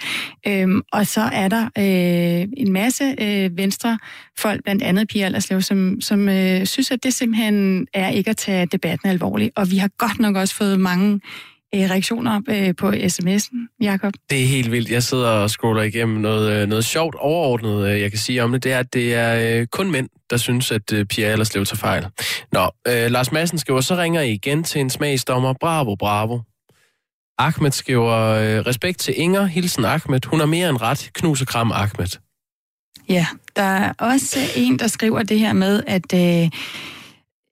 [0.47, 6.01] Øhm, og så er der øh, en masse øh, venstrefolk, blandt andet Pia Allerslev, som,
[6.01, 9.51] som øh, synes, at det simpelthen er ikke at tage debat debatten alvorligt.
[9.55, 11.21] Og vi har godt nok også fået mange
[11.75, 14.13] øh, reaktioner øh, på sms'en, Jakob.
[14.29, 14.89] Det er helt vildt.
[14.89, 18.51] Jeg sidder og scroller igennem noget, øh, noget sjovt overordnet, øh, jeg kan sige om
[18.51, 18.63] det.
[18.63, 21.77] Det er, at det er øh, kun mænd, der synes, at øh, Pia Allerslev tager
[21.77, 22.05] fejl.
[22.51, 25.53] Nå, øh, Lars Madsen skriver, så ringer I igen til en smagsdommer.
[25.53, 26.39] Bravo, bravo.
[27.37, 30.19] Ahmed skriver, øh, respekt til Inger, hilsen Ahmed.
[30.25, 31.09] Hun er mere end ret.
[31.13, 32.07] Knus og kram Ahmed.
[33.09, 36.49] Ja, der er også en, der skriver det her med, at øh,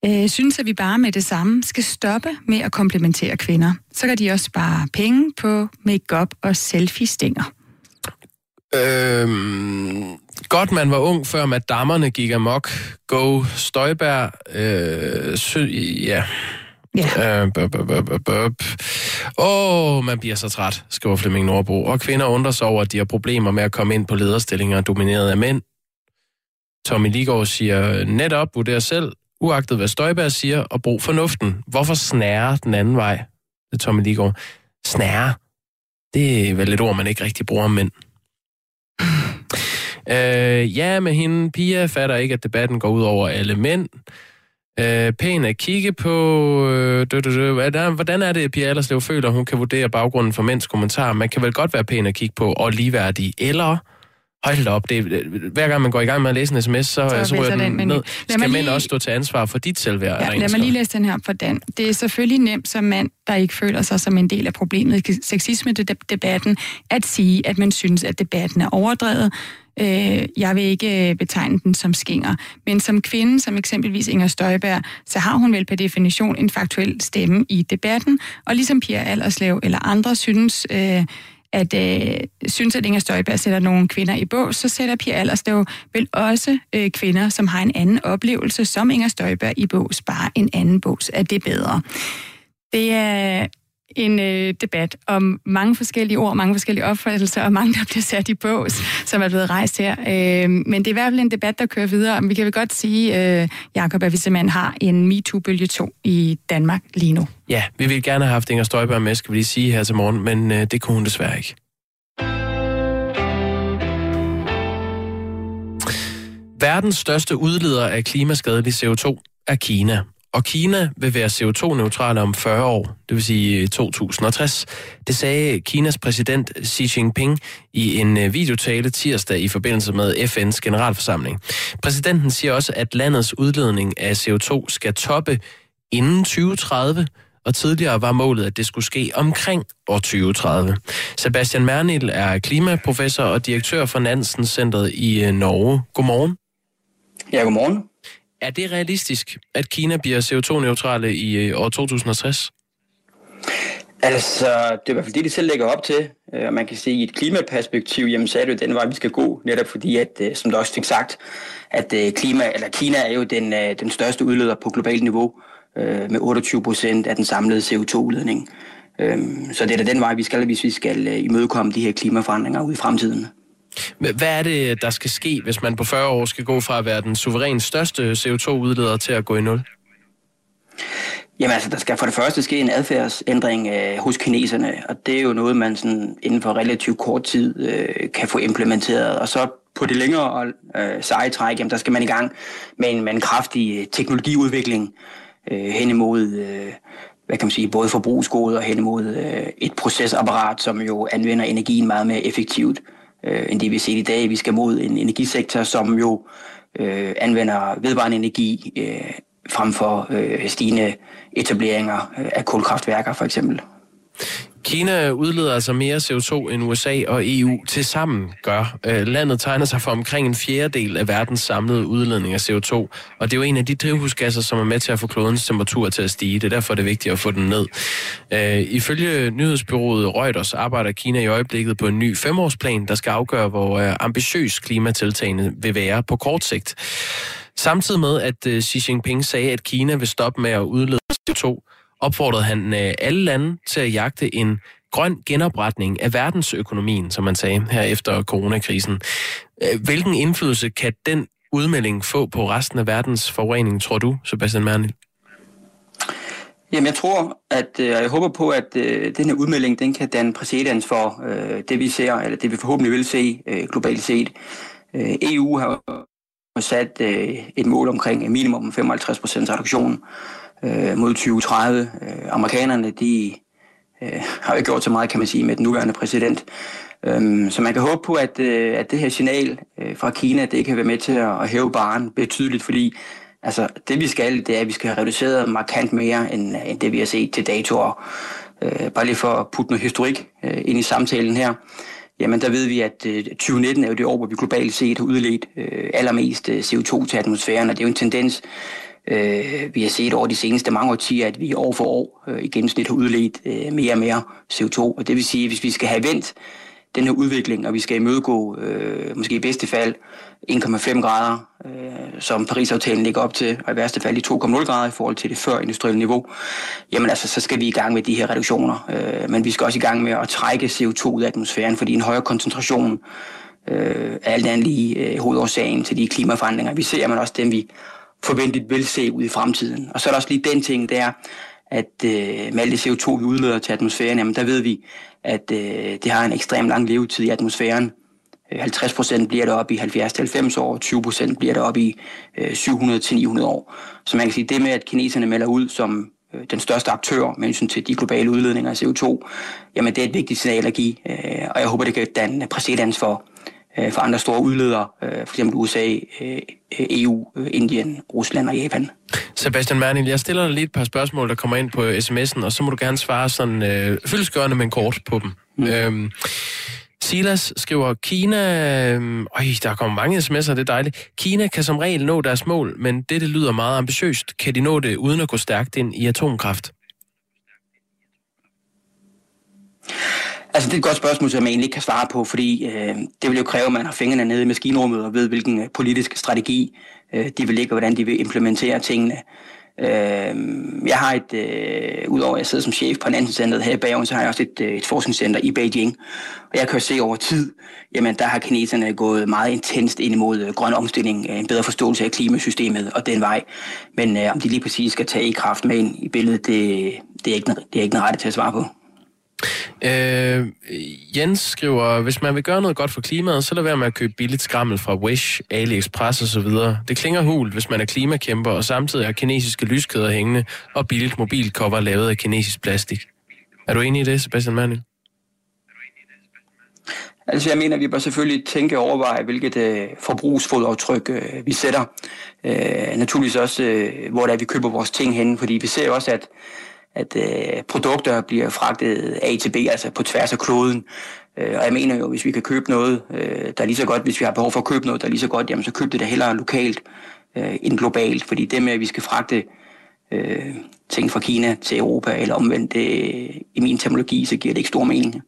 [0.05, 3.73] øh, synes, at vi bare med det samme skal stoppe med at komplementere kvinder.
[3.93, 7.51] Så kan de også spare penge på make-up og selfie-stænger.
[8.75, 10.03] Øhm,
[10.49, 12.69] godt man var ung, før madammerne gik amok.
[13.07, 14.31] Go Støjberg.
[14.55, 15.65] Øh, sø,
[16.05, 16.23] ja.
[16.97, 17.43] Ja.
[17.43, 17.51] Øh,
[19.37, 21.83] Åh, oh, man bliver så træt, skriver Flemming Nordbo.
[21.83, 24.81] Og kvinder undrer sig over, at de har problemer med at komme ind på lederstillinger
[24.81, 25.61] domineret af mænd.
[26.85, 29.11] Tommy Ligård siger, netop vurder selv,
[29.41, 31.63] uagtet hvad Støjberg siger, og brug fornuften.
[31.67, 33.15] Hvorfor snære den anden vej?
[33.71, 34.35] Det er Tommy Ligård.
[34.85, 35.33] Snære,
[36.13, 37.91] det er vel et ord, man ikke rigtig bruger om mænd.
[40.15, 43.89] øh, ja, med hende, Pia fatter ikke, at debatten går ud over alle mænd.
[44.79, 46.67] Øh, pæn at kigge på.
[46.69, 47.89] Øh, dø, dø, dø.
[47.89, 51.13] Hvordan er det, Pia Allerslev føler, hun kan vurdere baggrunden for mænds kommentarer?
[51.13, 53.77] Man kan vel godt være pæn at kigge på og ligeværdig, eller
[54.45, 55.03] Hold da op, det,
[55.53, 57.55] hver gang man går i gang med at læse en sms, så, så, så ryger
[57.55, 58.01] den, den ned.
[58.29, 58.71] Skal mænd lige...
[58.71, 60.21] også stå til ansvar for dit selvværd?
[60.21, 61.61] Ja, lad mig lige læse den her for Dan.
[61.77, 65.09] Det er selvfølgelig nemt som mand, der ikke føler sig som en del af problemet
[65.09, 66.57] i sexisme-debatten,
[66.89, 69.33] at sige, at man synes, at debatten er overdrevet.
[69.79, 72.35] Øh, jeg vil ikke øh, betegne den som skinger.
[72.65, 77.01] Men som kvinde, som eksempelvis Inger Støjberg, så har hun vel per definition en faktuel
[77.01, 78.19] stemme i debatten.
[78.45, 80.67] Og ligesom Pia Allerslev eller andre synes...
[80.71, 81.05] Øh,
[81.53, 85.65] at øh, synes, at Inger Støjberg sætter nogle kvinder i bås, så sætter Pia Allerslev
[85.93, 90.31] vel også øh, kvinder, som har en anden oplevelse, som Inger Støjberg i bås, bare
[90.35, 91.11] en anden bås.
[91.13, 91.81] Er det bedre?
[92.73, 93.47] Det er
[93.95, 98.29] en øh, debat om mange forskellige ord, mange forskellige opfattelser, og mange, der bliver sat
[98.29, 98.73] i bås,
[99.05, 99.95] som er blevet rejst her.
[99.99, 102.23] Øh, men det er i hvert fald en debat, der kører videre.
[102.23, 106.39] Vi kan vel godt sige, øh, Jacob, at vi simpelthen har en MeToo-bølge 2 i
[106.49, 107.27] Danmark lige nu.
[107.49, 109.95] Ja, vi vil gerne have haft Inger Støjberg med, skal vi lige sige her til
[109.95, 111.55] morgen, men øh, det kunne hun desværre ikke.
[116.59, 120.01] Verdens største udleder af klimaskadelig CO2 er Kina,
[120.33, 124.65] og Kina vil være CO2-neutrale om 40 år, det vil sige øh, 2060.
[125.07, 127.39] Det sagde Kinas præsident Xi Jinping
[127.73, 131.39] i en øh, videotale tirsdag i forbindelse med FN's generalforsamling.
[131.83, 135.39] Præsidenten siger også, at landets udledning af CO2 skal toppe
[135.91, 137.07] inden 2030,
[137.45, 140.77] og tidligere var målet, at det skulle ske omkring år 2030.
[141.17, 145.81] Sebastian Mernil er klimaprofessor og direktør for Nansen Centeret i øh, Norge.
[145.93, 146.37] Godmorgen.
[147.33, 147.90] Ja, godmorgen.
[148.41, 152.51] Er det realistisk, at Kina bliver CO2-neutrale i øh, år 2060?
[154.03, 156.09] Altså, det er i hvert fald det, de selv lægger op til.
[156.33, 158.85] Øh, og man kan sige, i et klimaperspektiv, jamen, så er det jo den vej,
[158.85, 161.17] vi skal gå, netop fordi, at, øh, som du også fik sagt,
[161.71, 165.33] at øh, klima, eller Kina er jo den, den største udleder på globalt niveau,
[166.09, 168.49] med 28 procent af den samlede CO2-udledning.
[169.53, 172.61] Så det er da den vej, vi skal, hvis vi skal imødekomme de her klimaforandringer
[172.61, 173.27] ude i fremtiden.
[173.97, 176.85] Hvad er det, der skal ske, hvis man på 40 år skal gå fra at
[176.85, 179.61] være den suverænt største CO2-udleder til at gå i nul?
[181.39, 185.17] Jamen altså, der skal for det første ske en adfærdsændring øh, hos kineserne, og det
[185.17, 189.19] er jo noget, man sådan inden for relativt kort tid øh, kan få implementeret.
[189.19, 192.31] Og så på det længere øh, seje træk, jamen, der skal man i gang
[192.77, 194.93] med en, med en kraftig teknologiudvikling
[195.51, 196.73] øh, hen imod, øh,
[197.25, 201.45] hvad kan man sige, både forbrugsgoder og hen imod øh, et procesapparat, som jo anvender
[201.45, 204.29] energien meget mere effektivt øh, Øh, end det vi ser i dag.
[204.29, 206.25] Vi skal mod en energisektor, som jo
[206.79, 209.11] øh, anvender vedvarende energi øh,
[209.49, 210.95] frem for øh, stigende
[211.33, 213.61] etableringer øh, af kulkraftværker for eksempel.
[214.63, 218.77] Kina udleder altså mere CO2 end USA og EU til sammen gør.
[218.85, 222.73] Øh, landet tegner sig for omkring en fjerdedel af verdens samlede udledning af CO2,
[223.19, 225.45] og det er jo en af de drivhusgasser, som er med til at få klodens
[225.45, 226.39] temperatur til at stige.
[226.39, 227.65] Det er derfor, det er vigtigt at få den ned.
[228.33, 233.49] Øh, ifølge nyhedsbyrået Reuters arbejder Kina i øjeblikket på en ny femårsplan, der skal afgøre,
[233.49, 236.75] hvor øh, ambitiøs klimatiltagene vil være på kort sigt.
[237.57, 240.99] Samtidig med, at Xi Jinping sagde, at Kina vil stoppe med at udlede
[241.29, 241.70] CO2,
[242.01, 244.59] opfordrede han øh, alle lande til at jagte en
[244.91, 249.01] grøn genopretning af verdensøkonomien, som man sagde her efter coronakrisen.
[249.63, 254.63] Øh, hvilken indflydelse kan den udmelding få på resten af verdens forurening, tror du, Sebastian
[254.63, 254.93] Mernil?
[256.73, 260.09] Jamen, jeg tror, at øh, jeg håber på, at øh, den her udmelding, den kan
[260.09, 264.01] danne præcedens for øh, det, vi ser, eller det vi forhåbentlig vil se øh, globalt
[264.01, 264.31] set.
[264.95, 265.81] Øh, EU har
[266.59, 270.03] sat øh, et mål omkring minimum 55% reduktion
[270.63, 271.81] øh, mod 2030.
[271.81, 273.33] Øh, amerikanerne, de
[274.03, 276.45] øh, har jo gjort så meget, kan man sige, med den nuværende præsident.
[277.05, 280.45] Øh, så man kan håbe på, at, øh, at det her signal øh, fra Kina,
[280.45, 282.95] det kan være med til at, at hæve baren betydeligt, fordi
[283.43, 286.79] altså, det vi skal, det er, at vi skal have reduceret markant mere, end, end
[286.79, 288.03] det vi har set til datoer.
[288.61, 291.53] Øh, bare lige for at putte noget historik øh, ind i samtalen her.
[292.19, 294.97] Jamen der ved vi, at øh, 2019 er jo det år, hvor vi globalt set
[294.97, 298.41] har udledt øh, allermest øh, CO2 til atmosfæren, og det er jo en tendens,
[299.07, 302.43] Øh, vi har set over de seneste mange årtier, at vi år for år øh,
[302.43, 304.21] i gennemsnit har udledt øh, mere og mere
[304.53, 304.79] CO2.
[304.79, 306.33] Og det vil sige, at hvis vi skal have vendt
[306.95, 309.95] den her udvikling, og vi skal imødegå, øh, måske i bedste fald,
[310.49, 311.71] 1,5 grader, øh,
[312.19, 315.29] som Paris-aftalen ligger op til, og i værste fald i 2,0 grader i forhold til
[315.29, 316.25] det før industrielle niveau,
[316.91, 318.89] jamen altså, så skal vi i gang med de her reduktioner.
[318.89, 321.93] Øh, men vi skal også i gang med at trække CO2 ud af atmosfæren, fordi
[321.93, 322.99] en højere koncentration
[323.67, 327.51] øh, er alt andet lige øh, hovedårsagen til de klimaforandringer, vi ser, men også dem,
[327.51, 327.69] vi
[328.25, 329.89] forventeligt vil se ud i fremtiden.
[329.93, 331.11] Og så er der også lige den ting, det er,
[331.71, 334.85] at øh, med alt det CO2, vi udleder til atmosfæren, jamen der ved vi,
[335.23, 337.91] at øh, det har en ekstrem lang levetid i atmosfæren.
[338.51, 341.99] 50 øh, procent bliver det op i 70-90 år, 20 procent bliver det op i
[342.37, 343.73] øh, 700-900 år.
[344.05, 347.35] Så man kan sige, det med, at kineserne melder ud som øh, den største aktør
[347.37, 349.29] med hensyn til de globale udledninger af CO2,
[349.75, 352.47] jamen det er et vigtigt signal at give, øh, og jeg håber, det kan danne
[352.47, 353.23] præcedens for,
[353.79, 355.39] øh, for andre store udledere, øh, f.eks.
[355.53, 356.39] USA, øh,
[356.79, 358.89] EU, øh, Indien, Rusland og Japan.
[359.35, 362.51] Sebastian Mernil, jeg stiller dig lige et par spørgsmål, der kommer ind på sms'en, og
[362.51, 365.31] så må du gerne svare sådan øh, fyldesgørende, men kort på dem.
[365.57, 365.67] Mm.
[365.67, 366.11] Øhm,
[367.03, 368.37] Silas skriver, Kina...
[368.93, 371.09] Øh, øj, der kommer mange sms'er, det er dejligt.
[371.17, 374.37] Kina kan som regel nå deres mål, men det, det lyder meget ambitiøst.
[374.37, 376.71] Kan de nå det uden at gå stærkt ind i atomkraft?
[380.53, 382.95] Altså, det er et godt spørgsmål, som jeg egentlig ikke kan svare på, fordi øh,
[383.21, 385.67] det vil jo kræve, at man har fingrene nede i maskinrummet og ved, hvilken øh,
[385.73, 386.77] politisk strategi
[387.13, 389.17] øh, de vil ligge, og hvordan de vil implementere tingene.
[389.79, 390.35] Øh,
[390.87, 394.05] jeg har et, øh, udover at jeg sidder som chef på Nansen-centret her i Bergen,
[394.05, 395.97] så har jeg også et, øh, et forskningscenter i Beijing.
[396.51, 397.53] Og jeg kan jo se over tid,
[397.95, 401.63] jamen der har kineserne gået meget intenst ind imod øh, grøn omstilling, øh, en bedre
[401.63, 403.43] forståelse af klimasystemet og den vej.
[403.97, 406.93] Men øh, om de lige præcis skal tage i kraft med ind i billedet, det,
[407.25, 408.65] det, er ikke, det er ikke den rette til at svare på.
[409.83, 410.47] Øh,
[411.17, 413.93] Jens skriver, hvis man vil gøre noget godt for klimaet, så lad være med at
[413.93, 416.49] købe billigt skrammel fra Wish, AliExpress osv.
[416.87, 421.19] Det klinger hul, hvis man er klimakæmper, og samtidig har kinesiske lyskæder hængende og billigt
[421.19, 422.99] mobilcover lavet af kinesisk plastik.
[423.67, 424.81] Er du enig i det, Sebastian Manuel?
[427.27, 431.53] Altså jeg mener, at vi bør selvfølgelig tænke og overveje, hvilket øh, forbrugsfodaftryk øh, vi
[431.53, 431.85] sætter.
[432.43, 435.91] Øh, naturligvis også, øh, hvor det er, vi køber vores ting hen, fordi vi ser
[435.91, 436.27] også, at
[436.95, 440.83] at øh, produkter bliver fragtet A til B, altså på tværs af kloden.
[441.37, 443.85] Øh, og jeg mener jo, hvis vi kan købe noget, øh, der er lige så
[443.85, 445.63] godt, hvis vi har behov for at købe noget, der er lige så godt, jamen
[445.63, 446.81] så køb det da hellere lokalt
[447.37, 448.23] øh, end globalt.
[448.23, 449.43] Fordi det med, at vi skal fragte
[450.11, 450.55] øh,
[450.89, 454.67] ting fra Kina til Europa, eller omvendt, øh, i min terminologi, så giver det ikke
[454.67, 455.21] stor mening.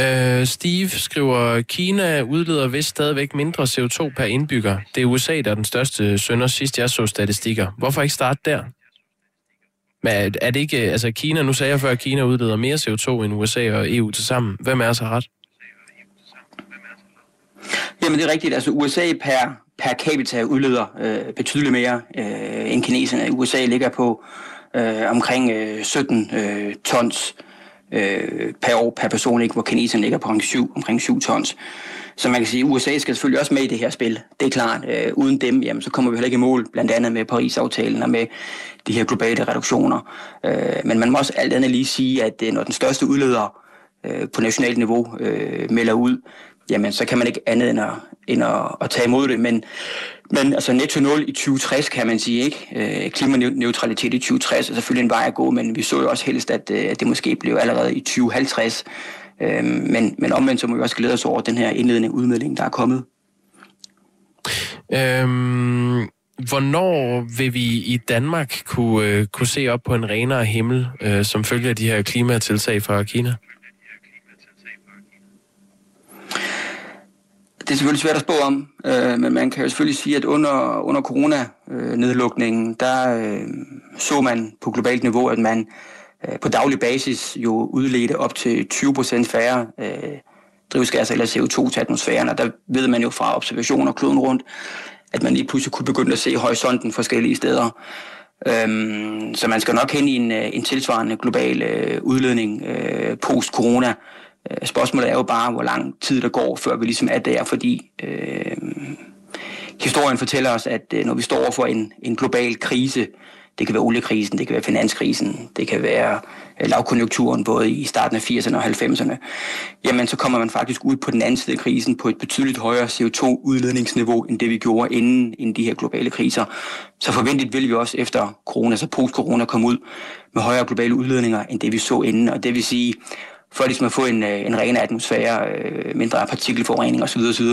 [0.00, 4.78] Uh, Steve skriver, Kina udleder vist stadigvæk mindre CO2 per indbygger.
[4.94, 7.66] Det er USA, der er den største sønder, sidst jeg så statistikker.
[7.78, 8.64] Hvorfor ikke starte der?
[10.06, 12.74] Men er det ikke, øh, altså Kina, nu sagde jeg før, at Kina udleder mere
[12.74, 14.56] CO2 end USA og EU til sammen.
[14.60, 15.26] Hvem er så ret?
[18.02, 22.82] Jamen det er rigtigt, altså USA per, per capita udleder øh, betydeligt mere øh, end
[22.82, 23.32] kineserne.
[23.32, 24.22] USA ligger på
[24.76, 27.34] øh, omkring øh, 17 øh, tons
[27.92, 31.56] øh, per år per person, ikke, hvor kineserne ligger på omkring 7, omkring 7 tons.
[32.16, 34.20] Så man kan sige, at USA skal selvfølgelig også med i det her spil.
[34.40, 34.84] Det er klart.
[34.88, 38.02] Øh, uden dem, jamen, så kommer vi heller ikke i mål, blandt andet med Paris-aftalen
[38.02, 38.26] og med
[38.86, 40.12] de her globale reduktioner.
[40.46, 43.56] Øh, men man må også alt andet lige sige, at øh, når den største udleder
[44.06, 46.20] øh, på nationalt niveau øh, melder ud,
[46.70, 47.90] jamen så kan man ikke andet end at,
[48.26, 49.40] end at, at tage imod det.
[49.40, 49.64] Men
[50.30, 52.68] Men altså netto 0 i 2060 kan man sige, ikke?
[53.04, 56.24] Øh, klimaneutralitet i 2060 er selvfølgelig en vej at gå, men vi så jo også
[56.24, 58.84] helst, at, øh, at det måske blev allerede i 2050.
[59.42, 62.56] Øh, men, men omvendt så må vi også glæde os over den her indledende udmelding,
[62.56, 63.04] der er kommet.
[64.92, 66.08] Øhm,
[66.48, 71.24] hvornår vil vi i Danmark kunne, øh, kunne se op på en renere himmel, øh,
[71.24, 73.34] som følger af de her klimatiltag fra Kina?
[77.60, 80.24] Det er selvfølgelig svært at spå om, øh, men man kan jo selvfølgelig sige, at
[80.24, 83.48] under, under corona-nedlukningen, der øh,
[83.98, 85.95] så man på globalt niveau, at man øh,
[86.28, 90.18] Øh, på daglig basis jo udledte op til 20 procent færre øh,
[90.72, 94.42] drivhusgasser eller CO2 til atmosfæren, og der ved man jo fra observationer kloden rundt,
[95.12, 97.70] at man lige pludselig kunne begynde at se horisonten forskellige steder.
[98.48, 103.18] Øhm, så man skal nok hen i en, øh, en tilsvarende global øh, udledning øh,
[103.18, 103.94] post-corona.
[104.50, 107.44] Øh, spørgsmålet er jo bare, hvor lang tid der går, før vi ligesom er der,
[107.44, 108.56] fordi øh,
[109.80, 113.06] historien fortæller os, at øh, når vi står over for en, en global krise,
[113.58, 116.20] det kan være oliekrisen, det kan være finanskrisen, det kan være
[116.60, 119.16] øh, lavkonjunkturen både i starten af 80'erne og 90'erne,
[119.84, 122.58] jamen så kommer man faktisk ud på den anden side af krisen på et betydeligt
[122.58, 126.44] højere CO2-udledningsniveau, end det vi gjorde inden, inden de her globale kriser.
[127.00, 129.76] Så forventeligt vil vi også efter corona, så post-corona, komme ud
[130.34, 132.28] med højere globale udledninger, end det vi så inden.
[132.28, 132.94] Og det vil sige,
[133.52, 137.46] for ligesom at få en, øh, en renere atmosfære, øh, mindre partikelforurening osv., osv.,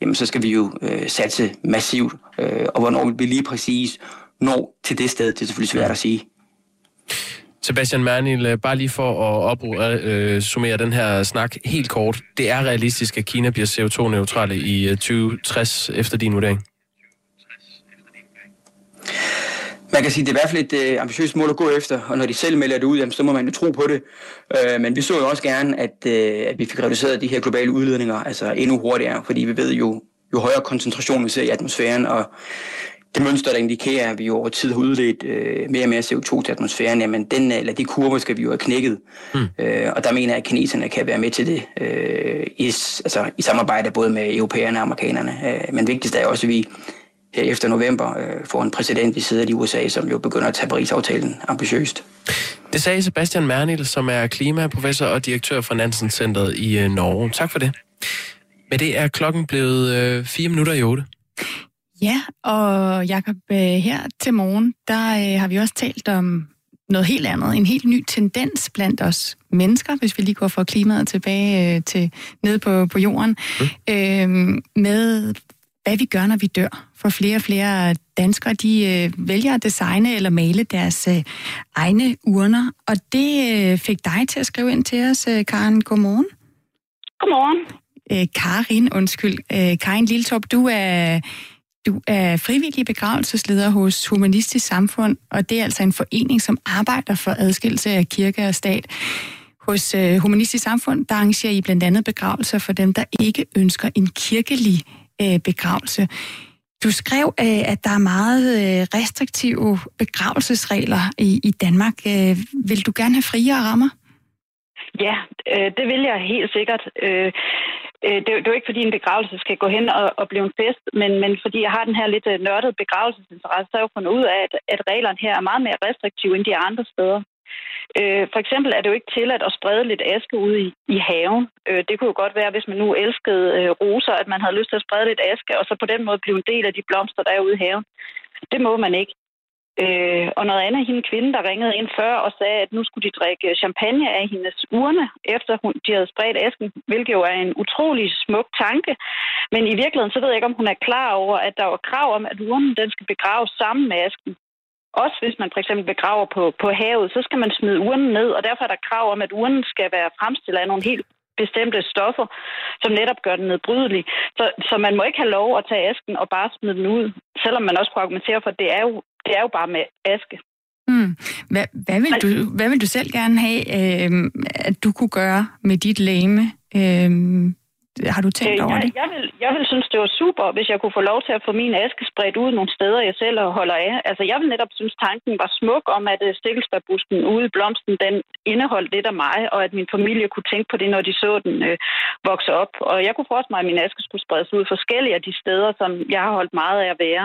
[0.00, 2.12] jamen så skal vi jo øh, satse massivt.
[2.38, 3.98] Øh, og hvornår vi lige præcis
[4.40, 6.28] når til det sted, det er selvfølgelig svært at sige.
[7.62, 12.20] Sebastian Mernil, øh, bare lige for at opsummere øh, den her snak helt kort.
[12.36, 16.64] Det er realistisk, at Kina bliver CO2-neutrale i 2060 efter din vurdering?
[19.92, 21.70] Man kan sige, at det er i hvert fald et øh, ambitiøst mål at gå
[21.70, 23.82] efter, og når de selv melder det ud, jamen, så må man jo tro på
[23.88, 24.02] det.
[24.56, 27.40] Øh, men vi så jo også gerne, at, øh, at vi fik reduceret de her
[27.40, 31.48] globale udledninger altså endnu hurtigere, fordi vi ved jo, jo højere koncentration vi ser i
[31.48, 32.30] atmosfæren, og
[33.14, 36.42] det mønster, der indikerer, at vi over tid har udledt øh, mere og mere CO2
[36.42, 38.98] til atmosfæren, jamen den, eller de kurver skal vi jo have knækket.
[39.34, 39.46] Mm.
[39.58, 43.30] Øh, og der mener jeg, at kineserne kan være med til det øh, i, altså,
[43.38, 45.32] i samarbejde både med europæerne og amerikanerne.
[45.46, 46.68] Øh, men vigtigst er også, at vi
[47.34, 50.54] her efter november øh, får en præsident i siden i USA, som jo begynder at
[50.54, 52.04] tage Paris-aftalen ambitiøst.
[52.72, 57.30] Det sagde Sebastian Mernil, som er klimaprofessor og direktør for Nansen Centeret i øh, Norge.
[57.30, 57.72] Tak for det.
[58.70, 61.04] Med det er klokken blevet øh, fire minutter i otte.
[62.02, 66.48] Ja, og Jacob, øh, her til morgen, der øh, har vi også talt om
[66.88, 67.56] noget helt andet.
[67.56, 71.82] En helt ny tendens blandt os mennesker, hvis vi lige går fra klimaet tilbage øh,
[71.84, 73.66] til nede på, på jorden, mm.
[73.94, 74.28] øh,
[74.76, 75.34] med
[75.84, 76.84] hvad vi gør, når vi dør.
[76.96, 81.22] For flere og flere danskere, de øh, vælger at designe eller male deres øh,
[81.74, 82.70] egne urner.
[82.88, 85.80] Og det øh, fik dig til at skrive ind til os, øh, Karen.
[85.80, 86.26] Godmorgen.
[87.20, 87.58] Godmorgen.
[88.12, 89.38] Øh, Karin, undskyld.
[89.52, 91.20] Øh, Karin Liltorp, du er
[91.88, 97.14] du er frivillig begravelsesleder hos Humanistisk Samfund, og det er altså en forening, som arbejder
[97.14, 98.84] for adskillelse af kirke og stat.
[99.68, 103.88] Hos øh, Humanistisk Samfund, der arrangerer I blandt andet begravelser for dem, der ikke ønsker
[103.94, 104.76] en kirkelig
[105.22, 106.08] øh, begravelse.
[106.84, 108.48] Du skrev, øh, at der er meget
[108.94, 111.94] restriktive begravelsesregler i, i Danmark.
[112.70, 113.90] Vil du gerne have friere rammer?
[115.06, 115.16] Ja,
[115.52, 116.82] øh, det vil jeg helt sikkert.
[117.02, 117.32] Øh,
[118.06, 120.28] øh, det, er, det er jo ikke, fordi en begravelse skal gå hen og, og
[120.28, 123.74] blive en fest, men, men fordi jeg har den her lidt øh, nørdede begravelsesinteresse, så
[123.76, 126.56] har jeg fundet ud af, at, at reglerne her er meget mere restriktive end de
[126.68, 127.20] andre steder.
[128.00, 130.98] Øh, for eksempel er det jo ikke tilladt at sprede lidt aske ud i, i
[131.08, 131.44] haven.
[131.68, 134.58] Øh, det kunne jo godt være, hvis man nu elskede øh, roser, at man havde
[134.58, 136.74] lyst til at sprede lidt aske, og så på den måde blive en del af
[136.74, 137.84] de blomster, der er ude i haven.
[138.52, 139.14] Det må man ikke.
[139.84, 143.06] Øh, og noget andet, hende kvinde, der ringede ind før og sagde, at nu skulle
[143.08, 145.04] de drikke champagne af hendes urne,
[145.36, 148.92] efter hun, de havde spredt asken, hvilket jo er en utrolig smuk tanke.
[149.54, 151.80] Men i virkeligheden, så ved jeg ikke, om hun er klar over, at der var
[151.90, 154.36] krav om, at urnen den skal begraves sammen med asken.
[155.02, 158.28] Også hvis man for eksempel begraver på, på havet, så skal man smide urnen ned,
[158.36, 161.06] og derfor er der krav om, at urnen skal være fremstillet af nogle helt
[161.42, 162.26] bestemte stoffer,
[162.82, 164.02] som netop gør den nedbrydelig.
[164.38, 167.04] Så, så man må ikke have lov at tage asken og bare smide den ud,
[167.44, 169.84] selvom man også kunne argumentere for, at det er jo det er jo bare med
[170.04, 170.38] aske.
[170.88, 171.16] Mm.
[171.50, 175.48] Hvad, hvad, vil du, hvad vil du selv gerne have, øh, at du kunne gøre
[175.64, 176.42] med dit læme?
[176.76, 177.10] Øh,
[178.16, 178.90] har du tænkt øh, over jeg, det?
[179.02, 181.44] Jeg vil, jeg vil synes, det var super, hvis jeg kunne få lov til at
[181.46, 183.94] få min aske spredt ud nogle steder, jeg selv holder af.
[184.10, 187.94] Altså, jeg vil netop synes, tanken var smuk om, at øh, stikkelsbærbusken ude i blomsten,
[188.04, 188.14] den
[188.52, 191.30] indeholdt lidt af mig, og at min familie kunne tænke på det, når de så
[191.46, 191.76] den øh,
[192.30, 192.72] vokse op.
[192.90, 195.70] Og jeg kunne forestille mig, at min aske skulle spredes ud forskellige af de steder,
[195.80, 197.24] som jeg har holdt meget af at være.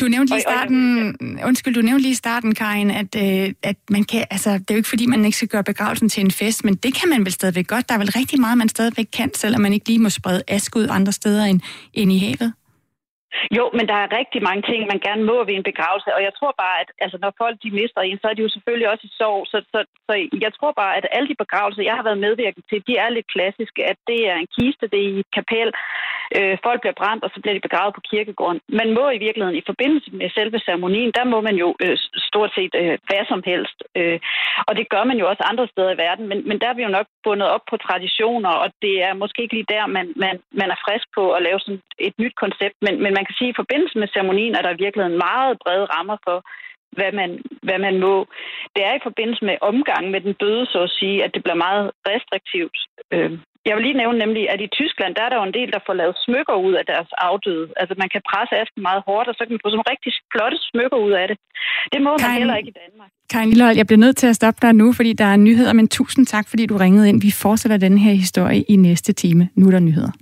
[0.00, 3.76] Du nævnte lige i starten, undskyld, du nævnte lige i starten, Karin, at, øh, at
[3.90, 6.30] man kan, altså, det er jo ikke fordi, man ikke skal gøre begravelsen til en
[6.30, 7.88] fest, men det kan man vel stadigvæk godt.
[7.88, 10.76] Der er vel rigtig meget, man stadigvæk kan, selvom man ikke lige må sprede ask
[10.76, 11.60] ud andre steder end,
[11.94, 12.52] end i havet.
[13.56, 16.32] Jo, men der er rigtig mange ting, man gerne må ved en begravelse, og jeg
[16.38, 19.04] tror bare, at altså, når folk de mister en, så er de jo selvfølgelig også
[19.06, 19.40] i sorg.
[19.52, 20.12] Så, så, så
[20.44, 23.32] jeg tror bare, at alle de begravelser, jeg har været medvirket til, de er lidt
[23.34, 25.68] klassiske, at det er en kiste, det er i et kapel,
[26.36, 28.60] øh, folk bliver brændt, og så bliver de begravet på kirkegården.
[28.80, 31.96] Man må i virkeligheden i forbindelse med selve ceremonien, der må man jo øh,
[32.28, 33.78] stort set øh, hvad som helst.
[34.00, 34.18] Øh,
[34.68, 36.82] og det gør man jo også andre steder i verden, men, men der er vi
[36.82, 40.34] jo nok bundet op på traditioner, og det er måske ikke lige der, man, man,
[40.60, 43.50] man er frisk på at lave sådan et nyt koncept, men, men man kan sige,
[43.50, 46.38] at i forbindelse med ceremonien er der virkelig en meget brede rammer for,
[46.96, 47.30] hvad man,
[47.66, 48.14] hvad man må.
[48.74, 51.64] Det er i forbindelse med omgang med den døde, så at sige, at det bliver
[51.66, 52.76] meget restriktivt.
[53.14, 53.32] Øh,
[53.66, 55.86] jeg vil lige nævne nemlig, at i Tyskland, der er der jo en del, der
[55.86, 57.66] får lavet smykker ud af deres afdøde.
[57.80, 60.58] Altså man kan presse asken meget hårdt, og så kan man få sådan rigtig flotte
[60.70, 61.36] smykker ud af det.
[61.92, 63.10] Det må Karin, man heller ikke i Danmark.
[63.32, 65.88] Karin Lillehold, jeg bliver nødt til at stoppe dig nu, fordi der er nyheder, men
[65.88, 67.18] tusind tak, fordi du ringede ind.
[67.26, 69.48] Vi fortsætter den her historie i næste time.
[69.58, 70.12] Nu er der nyheder.